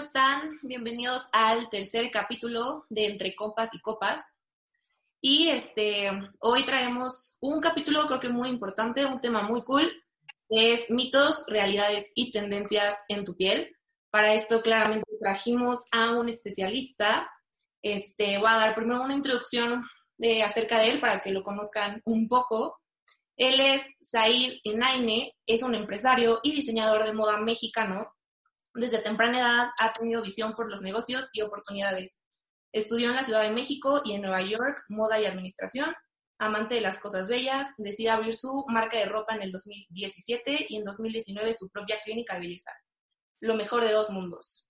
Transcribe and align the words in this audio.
Están? 0.00 0.58
Bienvenidos 0.62 1.28
al 1.30 1.68
tercer 1.68 2.10
capítulo 2.10 2.86
de 2.88 3.04
Entre 3.04 3.34
Compas 3.34 3.68
y 3.74 3.80
Copas. 3.80 4.34
Y 5.20 5.48
este, 5.48 6.10
hoy 6.38 6.64
traemos 6.64 7.36
un 7.40 7.60
capítulo 7.60 8.06
creo 8.06 8.18
que 8.18 8.30
muy 8.30 8.48
importante, 8.48 9.04
un 9.04 9.20
tema 9.20 9.42
muy 9.42 9.62
cool, 9.62 9.92
es 10.48 10.88
mitos, 10.88 11.44
realidades 11.48 12.12
y 12.14 12.32
tendencias 12.32 12.96
en 13.08 13.26
tu 13.26 13.36
piel. 13.36 13.76
Para 14.10 14.32
esto 14.32 14.62
claramente 14.62 15.10
trajimos 15.20 15.80
a 15.92 16.12
un 16.12 16.30
especialista. 16.30 17.30
Este, 17.82 18.38
voy 18.38 18.48
a 18.48 18.56
dar 18.56 18.74
primero 18.74 19.02
una 19.02 19.14
introducción 19.14 19.84
de, 20.16 20.42
acerca 20.42 20.78
de 20.78 20.92
él 20.92 21.00
para 21.00 21.20
que 21.20 21.30
lo 21.30 21.42
conozcan 21.42 22.00
un 22.06 22.26
poco. 22.26 22.80
Él 23.36 23.60
es 23.60 23.82
Said 24.00 24.60
Enaine, 24.64 25.34
es 25.44 25.62
un 25.62 25.74
empresario 25.74 26.40
y 26.42 26.52
diseñador 26.52 27.04
de 27.04 27.12
moda 27.12 27.38
mexicano 27.42 28.14
desde 28.80 28.98
temprana 28.98 29.38
edad 29.38 29.68
ha 29.78 29.92
tenido 29.92 30.22
visión 30.22 30.54
por 30.54 30.70
los 30.70 30.82
negocios 30.82 31.28
y 31.32 31.42
oportunidades. 31.42 32.18
Estudió 32.72 33.10
en 33.10 33.16
la 33.16 33.24
Ciudad 33.24 33.42
de 33.42 33.50
México 33.50 34.00
y 34.04 34.14
en 34.14 34.22
Nueva 34.22 34.40
York 34.42 34.84
moda 34.88 35.20
y 35.20 35.26
administración. 35.26 35.94
Amante 36.38 36.76
de 36.76 36.80
las 36.80 36.98
cosas 36.98 37.28
bellas, 37.28 37.68
decide 37.76 38.08
abrir 38.08 38.34
su 38.34 38.64
marca 38.68 38.96
de 38.98 39.04
ropa 39.04 39.34
en 39.34 39.42
el 39.42 39.52
2017 39.52 40.66
y 40.70 40.76
en 40.76 40.84
2019 40.84 41.52
su 41.52 41.68
propia 41.68 41.98
clínica 42.02 42.34
de 42.34 42.40
belleza. 42.40 42.72
Lo 43.40 43.54
mejor 43.54 43.84
de 43.84 43.92
dos 43.92 44.10
mundos. 44.10 44.66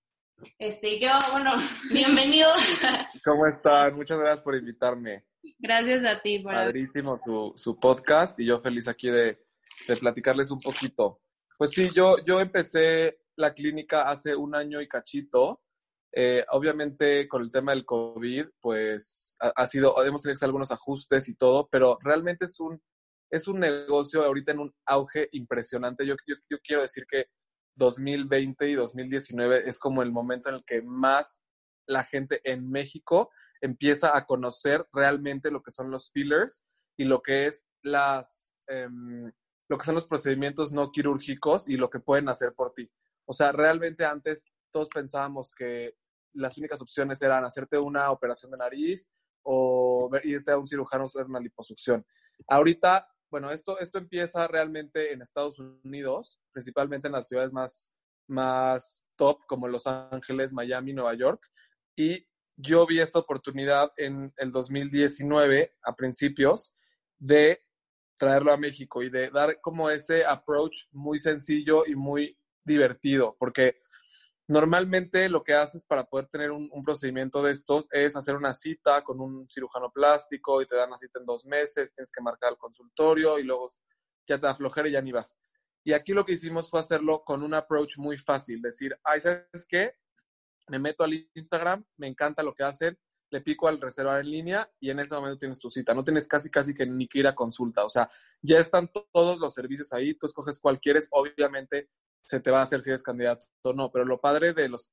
Este, 0.59 0.99
qué 0.99 1.09
bueno, 1.31 1.53
bienvenido. 1.93 2.51
¿Cómo 3.25 3.47
están? 3.47 3.95
Muchas 3.95 4.19
gracias 4.19 4.43
por 4.43 4.57
invitarme. 4.57 5.25
Gracias 5.59 6.05
a 6.05 6.19
ti. 6.19 6.41
Por... 6.41 6.55
Padrísimo 6.55 7.17
su, 7.17 7.53
su 7.57 7.79
podcast 7.79 8.39
y 8.41 8.47
yo 8.47 8.61
feliz 8.61 8.89
aquí 8.89 9.09
de, 9.09 9.39
de 9.87 9.97
platicarles 9.97 10.51
un 10.51 10.61
poquito. 10.61 11.21
Pues 11.57 11.71
sí, 11.71 11.89
yo, 11.95 12.17
yo 12.25 12.41
empecé 12.41 13.20
la 13.41 13.55
clínica 13.55 14.09
hace 14.09 14.37
un 14.37 14.55
año 14.55 14.81
y 14.81 14.89
cachito. 14.89 15.61
Eh, 16.13 16.45
obviamente 16.51 17.29
con 17.29 17.43
el 17.43 17.51
tema 17.51 17.73
del 17.73 17.85
COVID, 17.85 18.47
pues 18.61 19.37
ha, 19.41 19.67
sido, 19.67 19.91
hemos 20.05 20.23
tenido 20.23 20.35
que 20.35 20.39
hacer 20.39 20.49
algunos 20.49 20.73
ajustes 20.73 21.29
y 21.29 21.37
todo, 21.37 21.69
pero 21.71 21.99
realmente 22.03 22.47
es 22.47 22.59
un, 22.59 22.83
es 23.31 23.47
un 23.47 23.61
negocio 23.61 24.25
ahorita 24.25 24.53
en 24.53 24.59
un 24.61 24.75
auge 24.87 25.29
impresionante. 25.33 26.05
Yo, 26.05 26.17
yo, 26.27 26.35
yo 26.49 26.59
quiero 26.65 26.83
decir 26.83 27.07
que 27.09 27.27
2020 27.77 28.69
y 28.69 28.75
2019 28.75 29.69
es 29.69 29.79
como 29.79 30.03
el 30.03 30.11
momento 30.11 30.49
en 30.49 30.57
el 30.57 30.65
que 30.65 30.83
más 30.83 31.41
la 31.87 32.05
gente 32.05 32.41
en 32.45 32.69
México 32.69 33.31
empieza 33.61 34.17
a 34.17 34.27
conocer 34.27 34.87
realmente 34.93 35.51
lo 35.51 35.63
que 35.63 35.71
son 35.71 35.91
los 35.91 36.11
fillers 36.13 36.65
y 36.97 37.05
lo 37.05 37.23
que 37.23 37.47
es 37.47 37.65
las, 37.83 38.53
em, 38.69 39.31
lo 39.69 39.79
que 39.79 39.85
son 39.85 39.95
los 39.95 40.07
procedimientos 40.07 40.73
no 40.73 40.91
quirúrgicos 40.91 41.69
y 41.69 41.77
lo 41.77 41.91
que 41.91 42.01
pueden 42.01 42.29
hacer 42.29 42.53
por 42.55 42.73
ti. 42.75 42.91
O 43.31 43.33
sea, 43.33 43.53
realmente 43.53 44.05
antes 44.05 44.45
todos 44.73 44.89
pensábamos 44.89 45.53
que 45.53 45.95
las 46.33 46.59
únicas 46.59 46.83
opciones 46.83 47.23
eran 47.23 47.45
hacerte 47.45 47.79
una 47.79 48.11
operación 48.11 48.51
de 48.51 48.59
nariz 48.59 49.09
o 49.45 50.11
irte 50.25 50.51
a 50.51 50.59
un 50.59 50.67
cirujano 50.67 51.05
hacer 51.05 51.27
una 51.27 51.39
liposucción. 51.39 52.05
Ahorita, 52.49 53.09
bueno, 53.31 53.53
esto, 53.53 53.79
esto 53.79 53.99
empieza 53.99 54.49
realmente 54.49 55.13
en 55.13 55.23
Estados 55.23 55.61
Unidos, 55.61 56.41
principalmente 56.51 57.07
en 57.07 57.13
las 57.13 57.29
ciudades 57.29 57.53
más, 57.53 57.97
más 58.27 59.01
top 59.15 59.39
como 59.47 59.69
Los 59.69 59.87
Ángeles, 59.87 60.53
Miami, 60.53 60.93
Nueva 60.93 61.15
York. 61.15 61.41
Y 61.95 62.27
yo 62.57 62.85
vi 62.85 62.99
esta 62.99 63.21
oportunidad 63.21 63.93
en 63.97 64.35
el 64.39 64.51
2019, 64.51 65.77
a 65.85 65.95
principios, 65.95 66.75
de 67.21 67.63
traerlo 68.19 68.51
a 68.51 68.57
México 68.57 69.05
y 69.05 69.09
de 69.09 69.31
dar 69.31 69.61
como 69.61 69.89
ese 69.89 70.25
approach 70.25 70.89
muy 70.91 71.21
sencillo 71.21 71.87
y 71.87 71.95
muy 71.95 72.37
divertido, 72.65 73.37
porque 73.39 73.81
normalmente 74.49 75.29
lo 75.29 75.45
que 75.45 75.55
haces 75.55 75.85
para 75.85 76.05
poder 76.05 76.27
tener 76.29 76.51
un, 76.51 76.69
procedimiento 76.85 77.43
de 77.43 77.53
estos 77.53 77.87
es 77.93 78.17
hacer 78.17 78.35
una 78.35 78.55
cita 78.55 79.03
con 79.05 79.21
un 79.21 79.49
cirujano 79.49 79.91
plástico 79.93 80.61
y 80.61 80.67
te 80.67 80.77
dan 80.77 80.91
la 80.91 80.99
cita 80.99 81.21
en 81.21 81.27
dos 81.27 81.45
meses, 81.45 81.95
tienes 81.95 82.11
que 82.11 82.23
marcar 82.23 82.53
el 82.53 82.59
consultorio 82.59 83.39
y 83.39 83.45
luego 83.45 83.69
ya 84.27 84.39
te 84.39 84.47
da 84.47 84.57
flojera 84.57 84.89
y 84.89 84.93
ya 84.93 85.03
ni 85.03 85.13
vas. 85.13 85.37
Y 85.85 85.93
aquí 85.93 86.13
lo 86.13 86.25
que 86.25 86.33
hicimos 86.33 86.69
fue 86.69 86.81
hacerlo 86.81 87.23
con 87.25 87.43
un 87.43 87.55
approach 87.55 87.97
muy 87.97 88.19
fácil, 88.19 88.61
decir, 88.61 88.99
ay, 89.05 89.21
¿sabes 89.21 89.67
qué? 89.69 89.95
Me 90.69 90.79
meto 90.79 91.05
al 91.05 91.15
Instagram, 91.35 91.85
me 91.97 92.07
encanta 92.07 92.43
lo 92.43 92.55
que 92.55 92.65
hacen, 92.65 92.99
le 93.31 93.41
pico 93.41 93.69
al 93.69 93.81
reservar 93.81 94.21
en 94.21 94.31
línea 94.31 94.71
y 94.81 94.91
en 94.91 94.99
ese 94.99 95.15
momento 95.15 95.39
tienes 95.39 95.59
tu 95.59 95.71
cita. 95.71 95.95
No 95.95 96.05
tienes 96.05 96.27
casi, 96.27 96.51
casi 96.51 96.75
que 96.75 96.87
ni 96.87 97.09
que 97.09 97.21
ir 97.21 97.27
a 97.27 97.35
consulta. 97.35 97.85
O 97.85 97.91
sea, 97.91 98.11
ya 98.43 98.59
están 98.59 98.91
todos 99.13 99.39
los 99.39 99.55
servicios 99.55 99.93
ahí, 99.93 100.15
tú 100.15 100.27
escoges 100.27 100.61
cuál 100.61 100.81
quieres. 100.81 101.09
Obviamente, 101.13 101.89
se 102.25 102.41
te 102.41 102.51
va 102.51 102.61
a 102.61 102.65
hacer 102.65 102.83
si 102.83 102.91
eres 102.91 103.03
candidato 103.03 103.47
o 103.63 103.73
no. 103.73 103.91
Pero 103.91 104.05
lo 104.05 104.21
padre 104.21 104.53
de 104.53 104.69
los, 104.69 104.93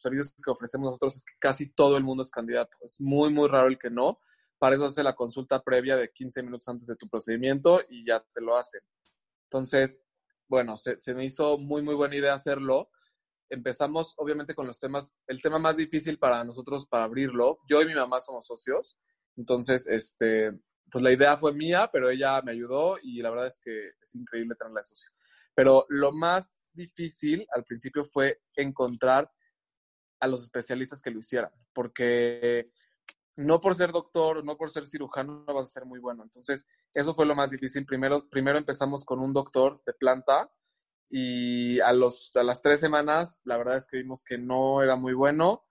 servicios 0.00 0.34
que 0.44 0.50
ofrecemos 0.50 0.86
nosotros 0.86 1.16
es 1.16 1.24
que 1.24 1.34
casi 1.38 1.72
todo 1.72 1.96
el 1.96 2.04
mundo 2.04 2.22
es 2.22 2.30
candidato. 2.30 2.76
Es 2.82 3.00
muy, 3.00 3.32
muy 3.32 3.48
raro 3.48 3.68
el 3.68 3.78
que 3.78 3.90
no. 3.90 4.20
Para 4.58 4.76
eso 4.76 4.86
hace 4.86 5.02
la 5.02 5.14
consulta 5.14 5.62
previa 5.62 5.96
de 5.96 6.10
15 6.10 6.42
minutos 6.42 6.68
antes 6.68 6.86
de 6.86 6.96
tu 6.96 7.08
procedimiento 7.08 7.80
y 7.88 8.06
ya 8.06 8.24
te 8.34 8.40
lo 8.40 8.56
hacen. 8.56 8.80
Entonces, 9.44 10.02
bueno, 10.48 10.76
se, 10.76 10.98
se 10.98 11.14
me 11.14 11.24
hizo 11.24 11.58
muy, 11.58 11.82
muy 11.82 11.94
buena 11.94 12.16
idea 12.16 12.34
hacerlo. 12.34 12.90
Empezamos, 13.50 14.14
obviamente, 14.16 14.54
con 14.54 14.66
los 14.66 14.78
temas, 14.80 15.14
el 15.26 15.42
tema 15.42 15.58
más 15.58 15.76
difícil 15.76 16.18
para 16.18 16.42
nosotros 16.44 16.86
para 16.86 17.04
abrirlo. 17.04 17.58
Yo 17.68 17.82
y 17.82 17.86
mi 17.86 17.94
mamá 17.94 18.20
somos 18.20 18.46
socios. 18.46 18.98
Entonces, 19.36 19.86
este, 19.86 20.52
pues 20.90 21.02
la 21.02 21.12
idea 21.12 21.36
fue 21.36 21.52
mía, 21.52 21.90
pero 21.92 22.10
ella 22.10 22.40
me 22.42 22.52
ayudó 22.52 22.96
y 23.02 23.20
la 23.20 23.30
verdad 23.30 23.48
es 23.48 23.60
que 23.60 23.88
es 24.00 24.14
increíble 24.14 24.54
tenerla 24.54 24.80
de 24.80 24.84
socio. 24.84 25.10
Pero 25.54 25.86
lo 25.88 26.12
más 26.12 26.65
difícil 26.76 27.46
al 27.52 27.64
principio 27.64 28.04
fue 28.04 28.40
encontrar 28.54 29.30
a 30.20 30.26
los 30.28 30.42
especialistas 30.42 31.02
que 31.02 31.10
lo 31.10 31.18
hicieran, 31.18 31.50
porque 31.74 32.64
no 33.36 33.60
por 33.60 33.74
ser 33.74 33.92
doctor, 33.92 34.44
no 34.44 34.56
por 34.56 34.70
ser 34.70 34.86
cirujano, 34.86 35.44
no 35.46 35.54
vas 35.54 35.68
a 35.68 35.72
ser 35.72 35.84
muy 35.84 36.00
bueno. 36.00 36.22
Entonces, 36.22 36.66
eso 36.94 37.14
fue 37.14 37.26
lo 37.26 37.34
más 37.34 37.50
difícil. 37.50 37.84
Primero, 37.84 38.28
primero 38.30 38.58
empezamos 38.58 39.04
con 39.04 39.18
un 39.20 39.34
doctor 39.34 39.82
de 39.84 39.92
planta 39.92 40.50
y 41.10 41.78
a, 41.80 41.92
los, 41.92 42.30
a 42.34 42.42
las 42.42 42.62
tres 42.62 42.80
semanas, 42.80 43.40
la 43.44 43.58
verdad 43.58 43.76
es 43.76 43.86
que 43.86 43.98
vimos 43.98 44.24
que 44.24 44.38
no 44.38 44.82
era 44.82 44.96
muy 44.96 45.12
bueno 45.12 45.64